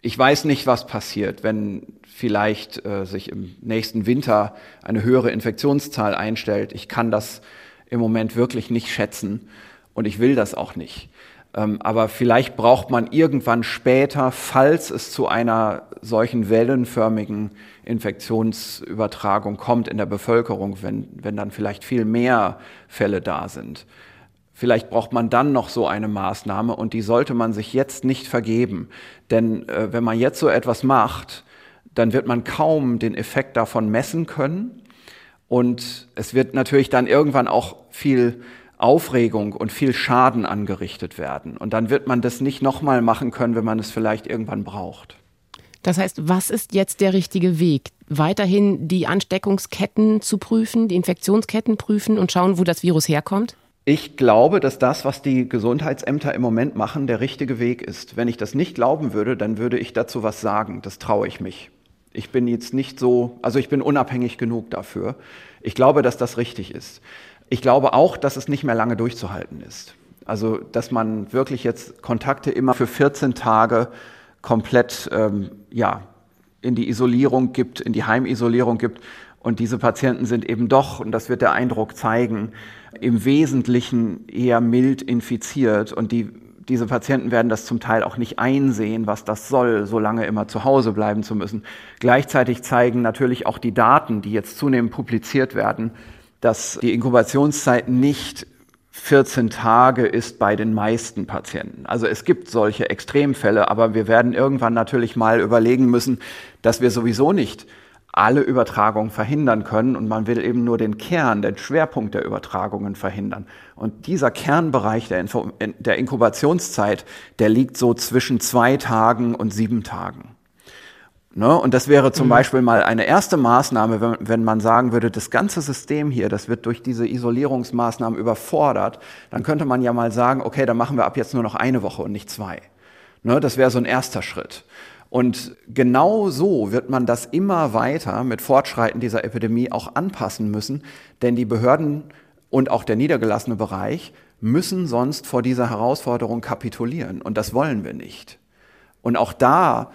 Ich 0.00 0.16
weiß 0.16 0.44
nicht, 0.44 0.66
was 0.66 0.86
passiert, 0.86 1.42
wenn 1.42 1.82
vielleicht 2.06 2.84
äh, 2.86 3.04
sich 3.04 3.30
im 3.30 3.56
nächsten 3.60 4.06
Winter 4.06 4.54
eine 4.82 5.02
höhere 5.02 5.30
Infektionszahl 5.30 6.14
einstellt. 6.14 6.72
Ich 6.72 6.88
kann 6.88 7.10
das 7.10 7.42
im 7.90 7.98
Moment 7.98 8.36
wirklich 8.36 8.70
nicht 8.70 8.88
schätzen 8.88 9.48
und 9.94 10.06
ich 10.06 10.18
will 10.18 10.34
das 10.34 10.54
auch 10.54 10.76
nicht. 10.76 11.08
Ähm, 11.54 11.80
aber 11.82 12.08
vielleicht 12.08 12.56
braucht 12.56 12.90
man 12.90 13.10
irgendwann 13.10 13.64
später, 13.64 14.30
falls 14.30 14.90
es 14.90 15.10
zu 15.10 15.26
einer 15.26 15.82
solchen 16.00 16.50
wellenförmigen 16.50 17.50
Infektionsübertragung 17.84 19.56
kommt 19.56 19.88
in 19.88 19.96
der 19.96 20.06
Bevölkerung, 20.06 20.82
wenn, 20.82 21.08
wenn 21.14 21.36
dann 21.36 21.50
vielleicht 21.50 21.84
viel 21.84 22.04
mehr 22.04 22.60
Fälle 22.86 23.20
da 23.20 23.48
sind, 23.48 23.86
Vielleicht 24.58 24.90
braucht 24.90 25.12
man 25.12 25.30
dann 25.30 25.52
noch 25.52 25.68
so 25.68 25.86
eine 25.86 26.08
Maßnahme 26.08 26.74
und 26.74 26.92
die 26.92 27.00
sollte 27.00 27.32
man 27.32 27.52
sich 27.52 27.72
jetzt 27.74 28.04
nicht 28.04 28.26
vergeben. 28.26 28.88
Denn 29.30 29.68
äh, 29.68 29.92
wenn 29.92 30.02
man 30.02 30.18
jetzt 30.18 30.40
so 30.40 30.48
etwas 30.48 30.82
macht, 30.82 31.44
dann 31.94 32.12
wird 32.12 32.26
man 32.26 32.42
kaum 32.42 32.98
den 32.98 33.14
Effekt 33.14 33.56
davon 33.56 33.88
messen 33.88 34.26
können. 34.26 34.82
Und 35.46 36.08
es 36.16 36.34
wird 36.34 36.54
natürlich 36.54 36.90
dann 36.90 37.06
irgendwann 37.06 37.46
auch 37.46 37.76
viel 37.90 38.40
Aufregung 38.78 39.52
und 39.52 39.70
viel 39.70 39.92
Schaden 39.92 40.44
angerichtet 40.44 41.18
werden. 41.18 41.56
Und 41.56 41.72
dann 41.72 41.88
wird 41.88 42.08
man 42.08 42.20
das 42.20 42.40
nicht 42.40 42.60
nochmal 42.60 43.00
machen 43.00 43.30
können, 43.30 43.54
wenn 43.54 43.64
man 43.64 43.78
es 43.78 43.92
vielleicht 43.92 44.26
irgendwann 44.26 44.64
braucht. 44.64 45.14
Das 45.84 45.98
heißt, 45.98 46.28
was 46.28 46.50
ist 46.50 46.74
jetzt 46.74 47.00
der 47.00 47.12
richtige 47.12 47.60
Weg? 47.60 47.90
Weiterhin 48.08 48.88
die 48.88 49.06
Ansteckungsketten 49.06 50.20
zu 50.20 50.36
prüfen, 50.38 50.88
die 50.88 50.96
Infektionsketten 50.96 51.76
prüfen 51.76 52.18
und 52.18 52.32
schauen, 52.32 52.58
wo 52.58 52.64
das 52.64 52.82
Virus 52.82 53.08
herkommt? 53.08 53.54
Ich 53.90 54.18
glaube, 54.18 54.60
dass 54.60 54.78
das, 54.78 55.06
was 55.06 55.22
die 55.22 55.48
Gesundheitsämter 55.48 56.34
im 56.34 56.42
Moment 56.42 56.76
machen, 56.76 57.06
der 57.06 57.20
richtige 57.20 57.58
Weg 57.58 57.80
ist. 57.80 58.18
Wenn 58.18 58.28
ich 58.28 58.36
das 58.36 58.54
nicht 58.54 58.74
glauben 58.74 59.14
würde, 59.14 59.34
dann 59.34 59.56
würde 59.56 59.78
ich 59.78 59.94
dazu 59.94 60.22
was 60.22 60.42
sagen. 60.42 60.82
Das 60.82 60.98
traue 60.98 61.26
ich 61.26 61.40
mich. 61.40 61.70
Ich 62.12 62.28
bin 62.28 62.46
jetzt 62.48 62.74
nicht 62.74 63.00
so, 63.00 63.38
also 63.40 63.58
ich 63.58 63.70
bin 63.70 63.80
unabhängig 63.80 64.36
genug 64.36 64.70
dafür. 64.70 65.14
Ich 65.62 65.74
glaube, 65.74 66.02
dass 66.02 66.18
das 66.18 66.36
richtig 66.36 66.74
ist. 66.74 67.00
Ich 67.48 67.62
glaube 67.62 67.94
auch, 67.94 68.18
dass 68.18 68.36
es 68.36 68.46
nicht 68.46 68.62
mehr 68.62 68.74
lange 68.74 68.94
durchzuhalten 68.94 69.62
ist. 69.62 69.94
Also, 70.26 70.58
dass 70.58 70.90
man 70.90 71.32
wirklich 71.32 71.64
jetzt 71.64 72.02
Kontakte 72.02 72.50
immer 72.50 72.74
für 72.74 72.86
14 72.86 73.32
Tage 73.34 73.88
komplett 74.42 75.08
ähm, 75.12 75.50
ja, 75.72 76.02
in 76.60 76.74
die 76.74 76.90
Isolierung 76.90 77.54
gibt, 77.54 77.80
in 77.80 77.94
die 77.94 78.04
Heimisolierung 78.04 78.76
gibt. 78.76 79.00
Und 79.40 79.60
diese 79.60 79.78
Patienten 79.78 80.26
sind 80.26 80.46
eben 80.46 80.68
doch, 80.68 81.00
und 81.00 81.10
das 81.10 81.30
wird 81.30 81.40
der 81.40 81.52
Eindruck 81.52 81.96
zeigen, 81.96 82.52
im 83.00 83.24
Wesentlichen 83.24 84.26
eher 84.28 84.60
mild 84.60 85.02
infiziert. 85.02 85.92
Und 85.92 86.12
die, 86.12 86.30
diese 86.68 86.86
Patienten 86.86 87.30
werden 87.30 87.48
das 87.48 87.64
zum 87.66 87.80
Teil 87.80 88.02
auch 88.02 88.16
nicht 88.16 88.38
einsehen, 88.38 89.06
was 89.06 89.24
das 89.24 89.48
soll, 89.48 89.86
so 89.86 89.98
lange 89.98 90.26
immer 90.26 90.48
zu 90.48 90.64
Hause 90.64 90.92
bleiben 90.92 91.22
zu 91.22 91.34
müssen. 91.34 91.64
Gleichzeitig 92.00 92.62
zeigen 92.62 93.02
natürlich 93.02 93.46
auch 93.46 93.58
die 93.58 93.72
Daten, 93.72 94.22
die 94.22 94.32
jetzt 94.32 94.58
zunehmend 94.58 94.92
publiziert 94.92 95.54
werden, 95.54 95.92
dass 96.40 96.78
die 96.80 96.94
Inkubationszeit 96.94 97.88
nicht 97.88 98.46
14 98.90 99.50
Tage 99.50 100.06
ist 100.06 100.38
bei 100.38 100.56
den 100.56 100.74
meisten 100.74 101.26
Patienten. 101.26 101.86
Also 101.86 102.06
es 102.06 102.24
gibt 102.24 102.50
solche 102.50 102.90
Extremfälle, 102.90 103.70
aber 103.70 103.94
wir 103.94 104.08
werden 104.08 104.32
irgendwann 104.32 104.74
natürlich 104.74 105.16
mal 105.16 105.40
überlegen 105.40 105.86
müssen, 105.86 106.18
dass 106.62 106.80
wir 106.80 106.90
sowieso 106.90 107.32
nicht 107.32 107.66
alle 108.18 108.40
Übertragungen 108.40 109.10
verhindern 109.10 109.62
können 109.62 109.94
und 109.94 110.08
man 110.08 110.26
will 110.26 110.44
eben 110.44 110.64
nur 110.64 110.76
den 110.76 110.98
Kern, 110.98 111.40
den 111.40 111.56
Schwerpunkt 111.56 112.14
der 112.14 112.24
Übertragungen 112.24 112.96
verhindern. 112.96 113.46
Und 113.76 114.08
dieser 114.08 114.32
Kernbereich 114.32 115.06
der, 115.06 115.20
Info 115.20 115.52
der 115.60 115.98
Inkubationszeit, 115.98 117.04
der 117.38 117.48
liegt 117.48 117.76
so 117.76 117.94
zwischen 117.94 118.40
zwei 118.40 118.76
Tagen 118.76 119.36
und 119.36 119.54
sieben 119.54 119.84
Tagen. 119.84 120.34
Ne? 121.32 121.56
Und 121.56 121.74
das 121.74 121.86
wäre 121.86 122.10
zum 122.10 122.26
mhm. 122.26 122.30
Beispiel 122.30 122.60
mal 122.60 122.82
eine 122.82 123.04
erste 123.04 123.36
Maßnahme, 123.36 124.00
wenn, 124.00 124.16
wenn, 124.18 124.44
man 124.44 124.58
sagen 124.58 124.90
würde, 124.90 125.12
das 125.12 125.30
ganze 125.30 125.60
System 125.60 126.10
hier, 126.10 126.28
das 126.28 126.48
wird 126.48 126.66
durch 126.66 126.82
diese 126.82 127.06
Isolierungsmaßnahmen 127.06 128.18
überfordert, 128.18 128.98
dann 129.30 129.44
könnte 129.44 129.64
man 129.64 129.80
ja 129.80 129.92
mal 129.92 130.10
sagen, 130.10 130.42
okay, 130.42 130.66
dann 130.66 130.76
machen 130.76 130.96
wir 130.96 131.04
ab 131.04 131.16
jetzt 131.16 131.34
nur 131.34 131.44
noch 131.44 131.54
eine 131.54 131.82
Woche 131.82 132.02
und 132.02 132.10
nicht 132.10 132.30
zwei. 132.30 132.62
Ne? 133.22 133.38
Das 133.38 133.56
wäre 133.56 133.70
so 133.70 133.78
ein 133.78 133.84
erster 133.84 134.22
Schritt. 134.22 134.64
Und 135.10 135.56
genau 135.68 136.28
so 136.28 136.70
wird 136.70 136.90
man 136.90 137.06
das 137.06 137.26
immer 137.26 137.72
weiter 137.72 138.24
mit 138.24 138.42
Fortschreiten 138.42 139.00
dieser 139.00 139.24
Epidemie 139.24 139.72
auch 139.72 139.94
anpassen 139.94 140.50
müssen, 140.50 140.82
denn 141.22 141.34
die 141.34 141.46
Behörden 141.46 142.04
und 142.50 142.70
auch 142.70 142.84
der 142.84 142.96
niedergelassene 142.96 143.56
Bereich 143.56 144.12
müssen 144.40 144.86
sonst 144.86 145.26
vor 145.26 145.42
dieser 145.42 145.70
Herausforderung 145.70 146.40
kapitulieren. 146.40 147.22
Und 147.22 147.38
das 147.38 147.54
wollen 147.54 147.84
wir 147.84 147.94
nicht. 147.94 148.38
Und 149.02 149.16
auch 149.16 149.32
da 149.32 149.90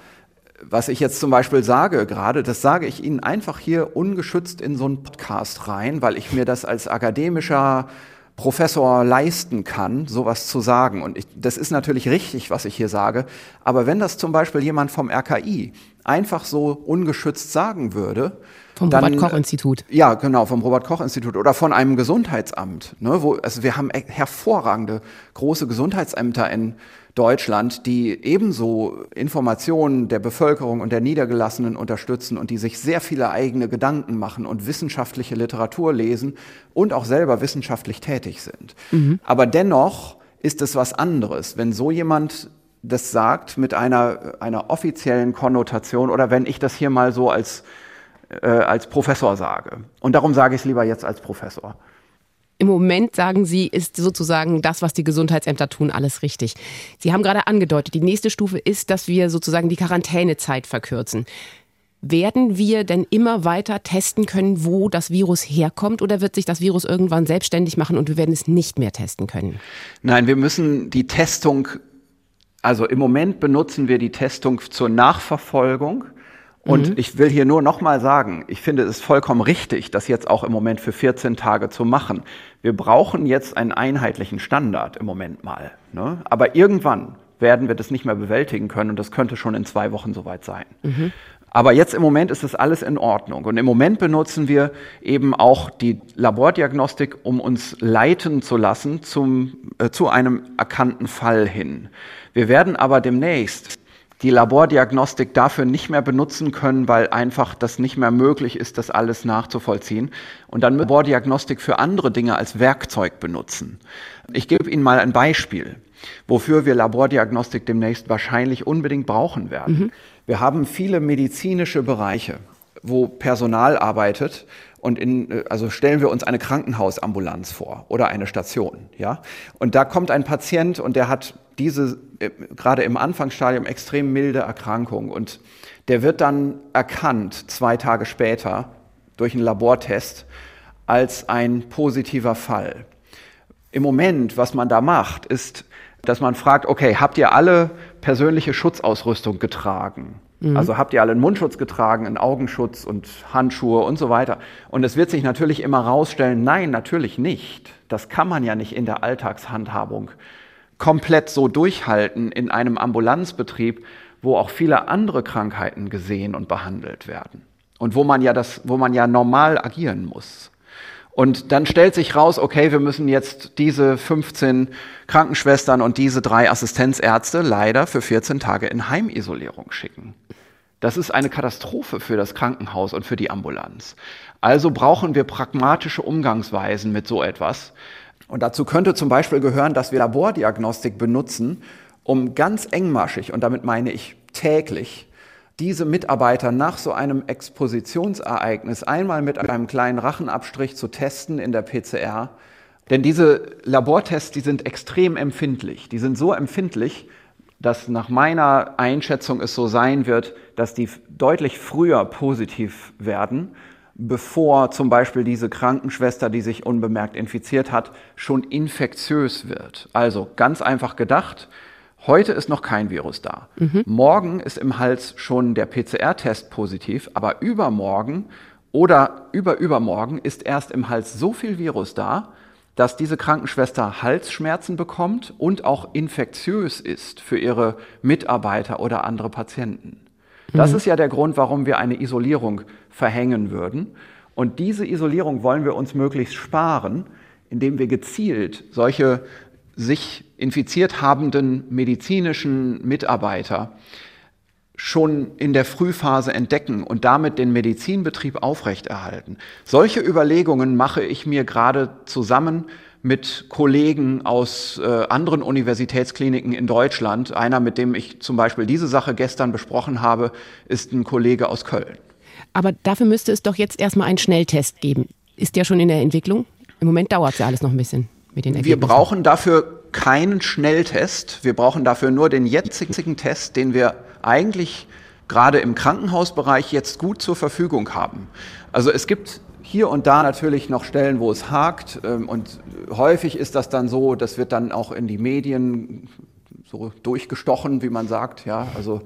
was 0.70 0.88
ich 0.88 1.00
jetzt 1.00 1.20
zum 1.20 1.29
Beispiel 1.29 1.63
sage 1.63 2.05
gerade, 2.05 2.43
das 2.43 2.62
sage 2.62 2.86
ich 2.88 3.03
Ihnen 3.03 3.20
einfach 3.20 3.60
hier 3.60 3.96
ungeschützt 3.96 4.62
in 4.62 4.77
so 4.77 4.86
einen 4.86 5.03
Podcast 5.03 5.67
rein, 5.67 6.01
weil 6.01 6.17
ich 6.17 6.32
mir 6.32 6.46
das 6.46 6.65
als 6.65 6.88
akademischer 6.88 7.88
Professor 8.36 9.04
leisten 9.04 9.63
kann, 9.63 10.08
sowas 10.08 10.48
zu 10.48 10.60
sagen. 10.60 11.04
Und 11.04 11.18
ich, 11.18 11.25
das 11.36 11.58
ist 11.58 11.72
natürlich 11.72 12.10
richtig, 12.10 12.50
was 12.50 12.66
ich 12.66 12.75
hier 12.75 12.90
sage. 12.90 13.25
Aber 13.63 13.86
wenn 13.86 14.00
das 14.00 14.18
zum 14.18 14.32
Beispiel 14.32 14.63
jemand 14.63 14.90
vom 14.92 15.10
RKI 15.10 15.74
einfach 16.04 16.44
so 16.46 16.72
ungeschützt 16.72 17.52
sagen 17.52 17.94
würde, 17.94 18.38
vom 18.75 18.92
Robert 18.92 19.18
Koch 19.18 19.34
Institut. 19.34 19.86
Ja, 19.90 20.16
genau, 20.16 20.48
vom 20.48 20.62
Robert 20.62 20.86
Koch 20.86 21.00
Institut 21.00 21.38
oder 21.38 21.54
von 21.54 21.74
einem 21.74 21.96
Gesundheitsamt. 21.96 22.96
Ne, 23.00 23.22
wo, 23.22 23.36
also 23.36 23.62
wir 23.62 23.78
haben 23.78 23.92
hervorragende 23.92 25.02
große 25.36 25.68
Gesundheitsämter 25.68 26.50
in 26.50 26.75
Deutschland, 27.15 27.86
die 27.86 28.24
ebenso 28.24 29.03
Informationen 29.13 30.08
der 30.08 30.17
Bevölkerung 30.17 30.82
und 30.82 30.91
der 30.91 31.01
Niedergelassenen 31.01 31.75
unterstützen 31.75 32.38
und 32.38 32.50
die 32.50 32.58
sich 32.58 32.79
sehr 32.79 33.01
viele 33.01 33.29
eigene 33.29 33.70
Gedanken 33.70 34.17
machen 34.17 34.48
und 34.48 34.65
wissenschaftliche 34.65 35.36
Literatur 35.36 35.93
lesen 35.93 36.36
und 36.73 36.91
auch 36.91 37.06
selber 37.06 37.39
wissenschaftlich 37.41 38.02
tätig 38.02 38.41
sind. 38.41 38.76
Mhm. 38.91 39.19
Aber 39.23 39.45
dennoch 39.45 40.17
ist 40.39 40.63
es 40.63 40.76
was 40.76 40.93
anderes, 40.93 41.56
wenn 41.56 41.71
so 41.71 41.91
jemand 41.91 42.49
das 42.84 43.12
sagt 43.12 43.58
mit 43.58 43.73
einer, 43.73 44.34
einer 44.41 44.69
offiziellen 44.69 45.34
Konnotation 45.34 46.10
oder 46.10 46.30
wenn 46.30 46.45
ich 46.45 46.60
das 46.60 46.76
hier 46.76 46.89
mal 46.89 47.13
so 47.13 47.30
als, 47.30 47.63
äh, 48.30 48.47
als 48.47 48.88
Professor 48.88 49.38
sage. 49.38 49.86
Und 50.02 50.13
darum 50.13 50.34
sage 50.34 50.56
ich 50.56 50.62
es 50.62 50.65
lieber 50.65 50.84
jetzt 50.84 51.06
als 51.06 51.21
Professor. 51.21 51.76
Im 52.63 52.69
Moment, 52.69 53.13
sagen 53.13 53.43
Sie, 53.43 53.67
ist 53.67 53.97
sozusagen 53.97 54.62
das, 54.62 54.82
was 54.82 54.93
die 54.93 55.04
Gesundheitsämter 55.04 55.67
tun, 55.67 55.91
alles 55.91 56.21
richtig. 56.21 56.54
Sie 56.97 57.12
haben 57.12 57.21
gerade 57.21 57.45
angedeutet, 57.45 57.93
die 57.93 57.99
nächste 57.99 58.30
Stufe 58.30 58.58
ist, 58.58 58.89
dass 58.89 59.10
wir 59.10 59.30
sozusagen 59.30 59.67
die 59.67 59.76
Quarantänezeit 59.76 60.65
verkürzen. 60.65 61.26
Werden 62.02 62.58
wir 62.58 62.86
denn 62.86 63.06
immer 63.10 63.43
weiter 63.43 63.84
testen 63.84 64.26
können, 64.26 64.63
wo 64.63 64.88
das 64.88 65.10
Virus 65.10 65.41
herkommt, 65.41 66.02
oder 66.02 66.21
wird 66.21 66.36
sich 66.36 66.45
das 66.45 66.62
Virus 66.62 66.86
irgendwann 66.86 67.26
selbstständig 67.26 67.76
machen 67.76 67.97
und 67.97 68.08
wir 68.08 68.15
werden 68.15 68.32
es 68.32 68.47
nicht 68.47 68.80
mehr 68.80 68.93
testen 68.93 69.28
können? 69.28 69.60
Nein, 70.02 70.28
wir 70.28 70.38
müssen 70.38 70.89
die 70.89 71.06
Testung, 71.06 71.67
also 72.62 72.88
im 72.88 72.97
Moment 72.97 73.41
benutzen 73.41 73.89
wir 73.89 73.97
die 73.97 74.13
Testung 74.13 74.62
zur 74.69 74.88
Nachverfolgung. 74.88 76.06
Und 76.65 76.91
mhm. 76.91 76.93
ich 76.97 77.17
will 77.17 77.30
hier 77.30 77.43
nur 77.43 77.62
nochmal 77.62 77.99
sagen, 77.99 78.45
ich 78.47 78.62
finde 78.62 78.84
es 78.84 79.02
vollkommen 79.02 79.41
richtig, 79.41 79.91
das 79.91 80.08
jetzt 80.08 80.30
auch 80.30 80.45
im 80.45 80.52
Moment 80.52 80.80
für 80.80 80.93
14 80.93 81.36
Tage 81.36 81.69
zu 81.69 81.84
machen. 81.84 82.23
Wir 82.62 82.76
brauchen 82.76 83.26
jetzt 83.26 83.58
einen 83.58 83.73
einheitlichen 83.73 84.39
Standard 84.39 84.95
im 84.95 85.06
Moment 85.06 85.43
mal. 85.43 85.71
Ne? 85.91 86.19
Aber 86.23 86.56
irgendwann 86.56 87.15
werden 87.39 87.67
wir 87.67 87.76
das 87.76 87.91
nicht 87.91 88.06
mehr 88.06 88.15
bewältigen 88.15 88.69
können 88.69 88.91
und 88.91 88.97
das 88.97 89.12
könnte 89.12 89.36
schon 89.36 89.56
in 89.56 89.65
zwei 89.65 89.91
Wochen 89.91 90.13
soweit 90.13 90.45
sein. 90.45 90.65
Mhm. 90.84 91.12
Aber 91.49 91.71
jetzt 91.73 91.93
im 91.93 92.02
Moment 92.02 92.32
ist 92.32 92.43
das 92.43 92.56
alles 92.56 92.82
in 92.82 92.97
Ordnung. 92.97 93.45
Und 93.45 93.58
im 93.58 93.65
Moment 93.65 93.99
benutzen 93.99 94.47
wir 94.47 94.71
eben 95.02 95.36
auch 95.36 95.69
die 95.69 96.02
Labordiagnostik, 96.15 97.17
um 97.23 97.39
uns 97.39 97.78
leiten 97.80 98.41
zu 98.41 98.58
lassen 98.58 99.04
zum, 99.04 99.54
äh, 99.78 99.91
zu 99.91 100.08
einem 100.08 100.43
erkannten 100.58 101.08
Fall 101.08 101.47
hin. 101.47 101.89
Wir 102.34 102.47
werden 102.47 102.76
aber 102.76 103.02
demnächst 103.02 103.78
die 104.24 104.30
Labordiagnostik 104.30 105.34
dafür 105.34 105.66
nicht 105.66 105.90
mehr 105.90 106.02
benutzen 106.02 106.52
können, 106.52 106.88
weil 106.88 107.10
einfach 107.10 107.54
das 107.56 107.78
nicht 107.78 107.98
mehr 107.98 108.10
möglich 108.10 108.58
ist, 108.58 108.78
das 108.78 108.90
alles 108.90 109.26
nachzuvollziehen. 109.26 110.12
Und 110.48 110.64
dann 110.64 110.78
Labordiagnostik 110.78 111.62
für 111.62 111.78
andere 111.78 112.10
Dinge 112.10 112.38
als 112.38 112.58
Werkzeug 112.58 113.20
benutzen. 113.20 113.80
Ich 114.32 114.48
gebe 114.48 114.70
Ihnen 114.70 114.82
mal 114.82 115.00
ein 115.00 115.12
Beispiel, 115.12 115.76
wofür 116.28 116.66
wir 116.66 116.74
Labordiagnostik 116.74 117.66
demnächst 117.66 118.08
wahrscheinlich 118.08 118.66
unbedingt 118.66 119.06
brauchen 119.06 119.52
werden. 119.52 119.78
Mhm. 119.78 119.92
Wir 120.26 120.40
haben 120.40 120.66
viele 120.66 121.02
medizinische 121.02 121.84
Bereiche, 121.84 122.40
wo 122.82 123.08
Personal 123.08 123.78
arbeitet, 123.78 124.48
und 124.80 125.00
in, 125.00 125.46
also 125.50 125.70
stellen 125.70 126.02
wir 126.02 126.10
uns 126.10 126.26
eine 126.26 126.40
Krankenhausambulanz 126.40 127.54
vor 127.54 127.86
oder 127.88 128.10
eine 128.10 128.28
Station, 128.28 128.90
ja. 128.98 129.22
Und 129.58 129.76
da 129.76 129.86
kommt 129.86 130.12
ein 130.12 130.26
Patient 130.26 130.78
und 130.78 130.98
der 130.98 131.08
hat 131.08 131.36
diese 131.60 132.00
äh, 132.20 132.30
gerade 132.56 132.84
im 132.84 132.98
Anfangsstadium 132.98 133.66
extrem 133.66 134.13
milde 134.13 134.39
Erkrankung 134.39 135.10
und 135.10 135.39
der 135.88 136.02
wird 136.02 136.22
dann 136.22 136.60
erkannt 136.74 137.52
zwei 137.52 137.78
Tage 137.78 138.06
später 138.06 138.70
durch 139.18 139.34
einen 139.34 139.44
Labortest 139.44 140.26
als 140.86 141.30
ein 141.30 141.70
positiver 141.70 142.36
Fall. 142.36 142.86
Im 143.72 143.84
Moment, 143.84 144.38
was 144.38 144.54
man 144.54 144.70
da 144.70 144.82
macht, 144.82 145.26
ist, 145.26 145.66
dass 146.04 146.20
man 146.20 146.36
fragt, 146.36 146.66
okay, 146.66 146.98
habt 146.98 147.18
ihr 147.18 147.34
alle 147.34 147.72
persönliche 148.02 148.54
Schutzausrüstung 148.54 149.39
getragen? 149.39 150.20
Mhm. 150.42 150.58
Also 150.58 150.78
habt 150.78 150.94
ihr 150.94 151.02
alle 151.02 151.12
einen 151.12 151.22
Mundschutz 151.22 151.58
getragen, 151.58 152.06
einen 152.06 152.18
Augenschutz 152.18 152.84
und 152.84 153.08
Handschuhe 153.34 153.84
und 153.84 153.98
so 153.98 154.10
weiter. 154.10 154.38
Und 154.70 154.84
es 154.84 154.98
wird 154.98 155.10
sich 155.10 155.24
natürlich 155.24 155.63
immer 155.63 155.80
rausstellen, 155.80 156.44
nein, 156.44 156.70
natürlich 156.70 157.18
nicht. 157.18 157.72
Das 157.88 158.10
kann 158.10 158.28
man 158.28 158.44
ja 158.44 158.56
nicht 158.56 158.76
in 158.76 158.86
der 158.86 159.04
Alltagshandhabung 159.04 160.12
komplett 160.84 161.30
so 161.30 161.48
durchhalten 161.48 162.30
in 162.34 162.52
einem 162.52 162.78
Ambulanzbetrieb, 162.78 163.86
wo 164.22 164.36
auch 164.36 164.50
viele 164.50 164.89
andere 164.89 165.24
Krankheiten 165.24 165.88
gesehen 165.88 166.36
und 166.36 166.50
behandelt 166.50 167.08
werden. 167.08 167.43
Und 167.80 167.96
wo 167.96 168.04
man 168.04 168.22
ja 168.22 168.34
das, 168.34 168.60
wo 168.65 168.76
man 168.76 168.93
ja 168.93 169.08
normal 169.08 169.58
agieren 169.58 170.04
muss. 170.04 170.52
Und 171.12 171.54
dann 171.54 171.65
stellt 171.65 171.96
sich 171.96 172.17
raus, 172.17 172.38
okay, 172.38 172.74
wir 172.74 172.82
müssen 172.82 173.08
jetzt 173.08 173.60
diese 173.60 173.98
15 173.98 174.67
Krankenschwestern 175.08 175.82
und 175.82 175.98
diese 175.98 176.22
drei 176.22 176.52
Assistenzärzte 176.52 177.43
leider 177.43 177.88
für 177.88 178.02
14 178.02 178.41
Tage 178.41 178.67
in 178.67 178.89
Heimisolierung 178.89 179.72
schicken. 179.72 180.13
Das 180.82 180.98
ist 180.98 181.12
eine 181.12 181.30
Katastrophe 181.30 182.02
für 182.02 182.17
das 182.17 182.36
Krankenhaus 182.36 182.91
und 182.91 183.06
für 183.06 183.15
die 183.15 183.32
Ambulanz. 183.32 183.96
Also 184.41 184.69
brauchen 184.69 185.15
wir 185.15 185.24
pragmatische 185.24 186.02
Umgangsweisen 186.02 186.91
mit 186.91 187.08
so 187.08 187.24
etwas, 187.24 187.72
Und 188.28 188.44
dazu 188.44 188.66
könnte 188.66 188.94
zum 188.94 189.10
Beispiel 189.10 189.40
gehören, 189.40 189.74
dass 189.74 189.92
wir 189.92 190.00
Labordiagnostik 190.00 190.98
benutzen, 190.98 191.62
um 192.04 192.36
ganz 192.36 192.66
engmaschig, 192.66 193.34
und 193.34 193.42
damit 193.42 193.64
meine 193.64 193.92
ich 193.92 194.16
täglich, 194.34 195.08
diese 195.60 195.86
Mitarbeiter 195.86 196.52
nach 196.52 196.78
so 196.78 196.92
einem 196.92 197.24
Expositionsereignis 197.28 198.84
einmal 198.84 199.22
mit 199.22 199.38
einem 199.38 199.68
kleinen 199.68 200.00
Rachenabstrich 200.00 200.76
zu 200.76 200.88
testen 200.88 201.38
in 201.38 201.52
der 201.52 201.62
PCR. 201.62 202.32
Denn 202.90 203.02
diese 203.02 203.58
Labortests, 203.64 204.32
die 204.32 204.42
sind 204.42 204.66
extrem 204.66 205.16
empfindlich. 205.16 205.90
Die 205.90 206.00
sind 206.00 206.18
so 206.18 206.34
empfindlich, 206.34 207.08
dass 207.60 207.88
nach 207.88 208.10
meiner 208.10 208.74
Einschätzung 208.78 209.40
es 209.42 209.56
so 209.56 209.68
sein 209.68 210.06
wird, 210.06 210.36
dass 210.56 210.74
die 210.74 210.90
deutlich 211.10 211.60
früher 211.60 212.04
positiv 212.06 212.94
werden, 213.00 213.56
bevor 213.95 214.71
zum 214.71 214.89
Beispiel 214.89 215.23
diese 215.23 215.49
Krankenschwester, 215.49 216.29
die 216.29 216.41
sich 216.41 216.65
unbemerkt 216.65 217.15
infiziert 217.15 217.71
hat, 217.71 217.91
schon 218.15 218.43
infektiös 218.43 219.49
wird. 219.49 219.89
Also 219.93 220.29
ganz 220.36 220.62
einfach 220.62 220.95
gedacht, 220.95 221.47
Heute 222.06 222.34
ist 222.34 222.49
noch 222.49 222.62
kein 222.62 222.89
Virus 222.89 223.21
da. 223.21 223.47
Mhm. 223.56 223.84
Morgen 223.86 224.39
ist 224.41 224.58
im 224.58 224.77
Hals 224.77 225.13
schon 225.15 225.56
der 225.56 225.65
PCR-Test 225.65 226.49
positiv, 226.49 227.10
aber 227.13 227.41
übermorgen 227.41 228.25
oder 228.73 229.27
überübermorgen 229.32 230.17
ist 230.17 230.43
erst 230.45 230.71
im 230.71 230.89
Hals 230.89 231.17
so 231.17 231.32
viel 231.32 231.58
Virus 231.58 231.93
da, 231.93 232.34
dass 232.75 232.97
diese 232.97 233.15
Krankenschwester 233.15 234.01
Halsschmerzen 234.01 234.75
bekommt 234.75 235.34
und 235.38 235.63
auch 235.63 235.93
infektiös 235.93 236.82
ist 236.82 237.21
für 237.21 237.38
ihre 237.38 237.77
Mitarbeiter 238.01 238.82
oder 238.82 239.06
andere 239.06 239.29
Patienten. 239.29 240.01
Das 240.51 240.71
mhm. 240.71 240.77
ist 240.77 240.86
ja 240.86 240.97
der 240.97 241.08
Grund, 241.08 241.38
warum 241.38 241.65
wir 241.65 241.77
eine 241.77 242.01
Isolierung 242.01 242.62
verhängen 242.93 243.51
würden. 243.51 243.95
Und 244.36 244.60
diese 244.60 244.86
Isolierung 244.86 245.43
wollen 245.43 245.65
wir 245.65 245.75
uns 245.75 245.93
möglichst 245.93 246.36
sparen, 246.36 247.06
indem 247.49 247.77
wir 247.77 247.88
gezielt 247.88 248.63
solche 248.71 249.25
sich 249.75 250.23
infiziert 250.38 251.01
habenden 251.01 251.65
medizinischen 251.69 252.88
Mitarbeiter 252.88 253.73
schon 254.75 255.38
in 255.38 255.53
der 255.53 255.65
Frühphase 255.65 256.34
entdecken 256.34 256.84
und 256.84 257.06
damit 257.06 257.38
den 257.38 257.53
Medizinbetrieb 257.53 258.41
aufrechterhalten. 258.41 259.38
Solche 259.65 259.99
Überlegungen 259.99 260.75
mache 260.75 261.03
ich 261.03 261.25
mir 261.25 261.43
gerade 261.43 261.97
zusammen 262.06 262.65
mit 263.03 263.45
Kollegen 263.49 264.25
aus 264.25 264.82
äh, 264.84 265.06
anderen 265.10 265.43
Universitätskliniken 265.43 266.53
in 266.53 266.67
Deutschland. 266.67 267.36
Einer, 267.36 267.60
mit 267.60 267.77
dem 267.77 267.95
ich 267.95 268.21
zum 268.21 268.36
Beispiel 268.36 268.65
diese 268.65 268.88
Sache 268.88 269.13
gestern 269.13 269.51
besprochen 269.51 270.01
habe, 270.01 270.32
ist 270.67 270.91
ein 270.93 271.03
Kollege 271.03 271.49
aus 271.49 271.65
Köln. 271.65 271.97
Aber 272.54 272.72
dafür 272.84 273.06
müsste 273.06 273.32
es 273.32 273.42
doch 273.42 273.56
jetzt 273.56 273.80
erstmal 273.80 274.08
einen 274.08 274.18
Schnelltest 274.18 274.80
geben. 274.80 275.10
Ist 275.36 275.56
der 275.56 275.63
schon 275.63 275.80
in 275.80 275.88
der 275.88 276.02
Entwicklung? 276.02 276.46
Im 276.80 276.88
Moment 276.88 277.12
dauert 277.12 277.34
es 277.34 277.39
ja 277.39 277.48
alles 277.48 277.62
noch 277.62 277.72
ein 277.72 277.78
bisschen 277.78 278.10
mit 278.36 278.46
den 278.46 278.56
Ergebnissen. 278.56 278.82
Wir 278.82 278.88
brauchen 278.88 279.24
dafür 279.24 279.84
keinen 279.92 280.42
Schnelltest. 280.42 281.44
Wir 281.44 281.56
brauchen 281.56 281.84
dafür 281.84 282.12
nur 282.12 282.30
den 282.30 282.46
jetzigen 282.46 283.16
Test, 283.16 283.56
den 283.56 283.74
wir 283.74 283.96
eigentlich 284.22 284.88
gerade 285.28 285.60
im 285.60 285.76
Krankenhausbereich 285.76 286.72
jetzt 286.72 287.00
gut 287.00 287.22
zur 287.22 287.36
Verfügung 287.36 287.94
haben. 287.94 288.28
Also 288.72 288.92
es 288.92 289.08
gibt 289.08 289.42
hier 289.62 289.89
und 289.89 290.06
da 290.06 290.22
natürlich 290.22 290.70
noch 290.70 290.84
Stellen, 290.84 291.20
wo 291.20 291.32
es 291.32 291.50
hakt. 291.50 292.02
Ähm, 292.04 292.30
und 292.30 292.60
häufig 292.92 293.38
ist 293.38 293.56
das 293.56 293.70
dann 293.70 293.88
so, 293.88 294.16
das 294.16 294.38
wird 294.38 294.52
dann 294.52 294.72
auch 294.72 294.92
in 294.92 295.08
die 295.08 295.18
Medien 295.18 296.10
so 296.66 296.92
durchgestochen, 297.02 297.82
wie 297.82 297.89
man 297.89 298.08
sagt. 298.08 298.46
Ja, 298.46 298.68
also 298.76 299.02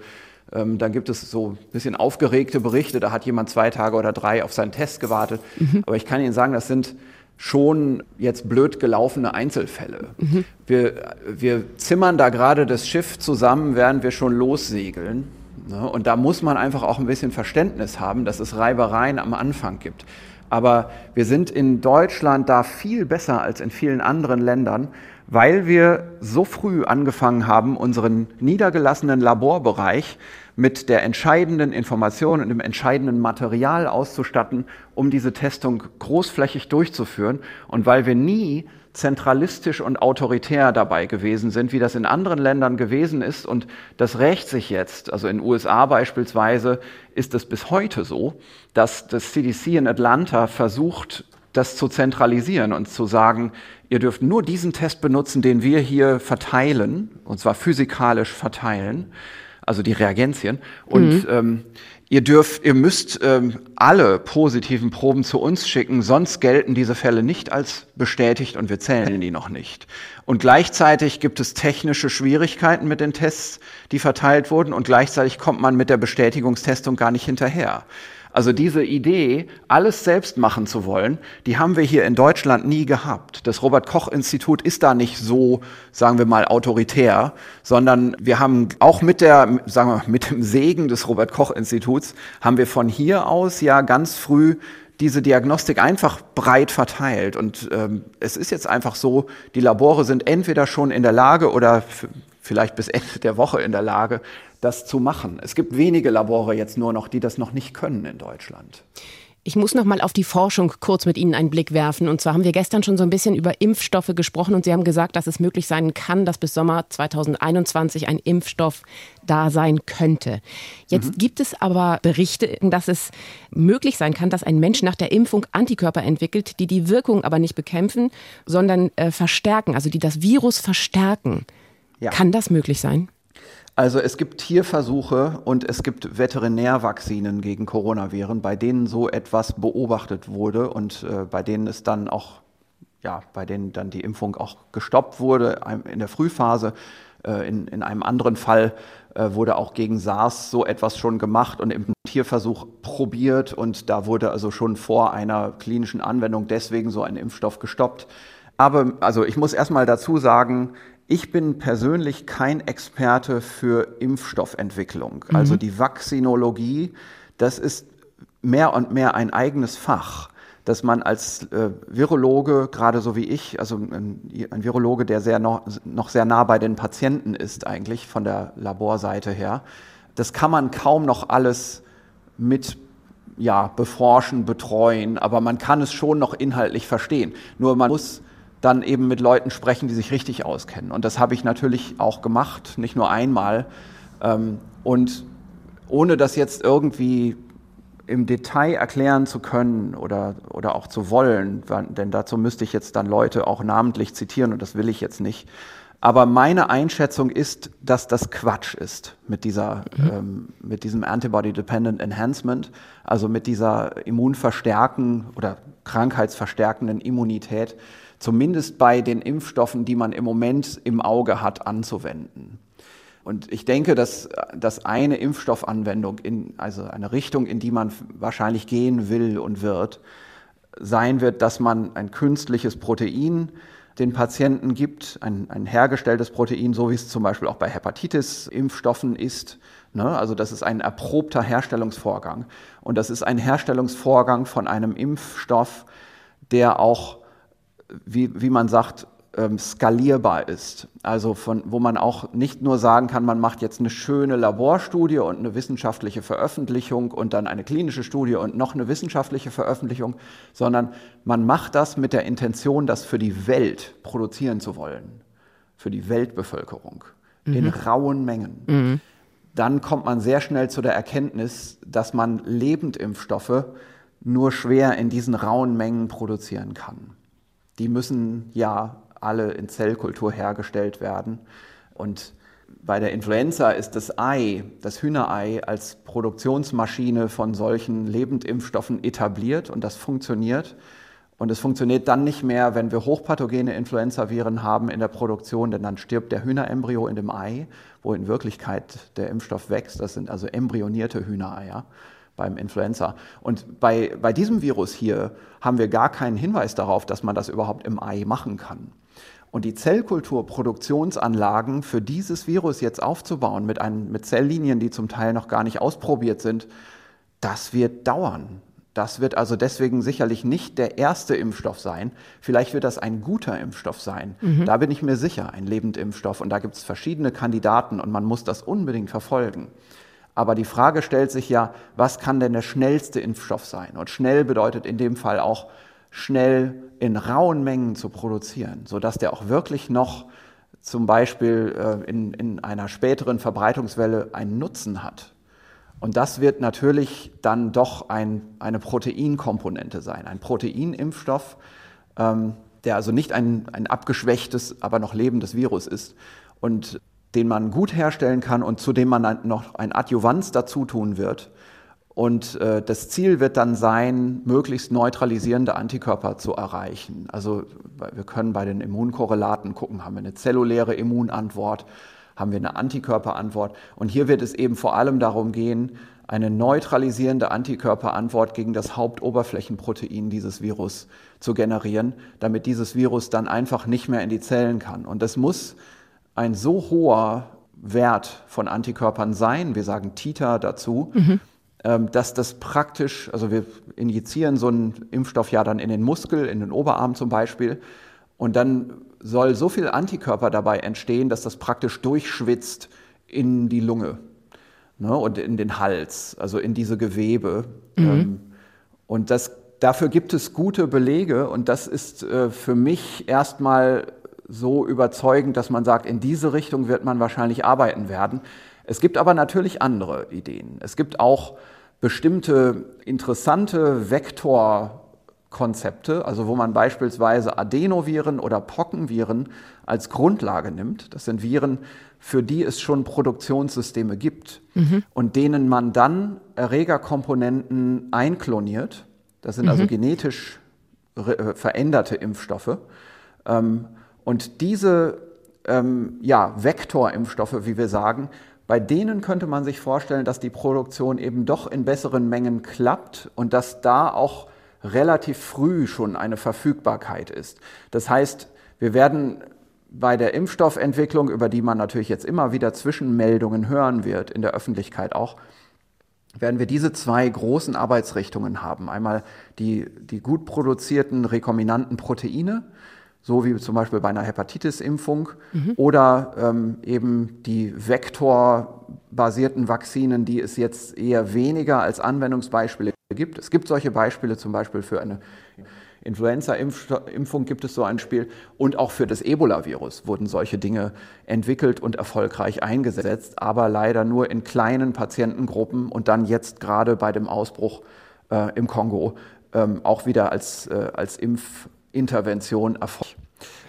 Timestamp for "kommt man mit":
75.37-75.89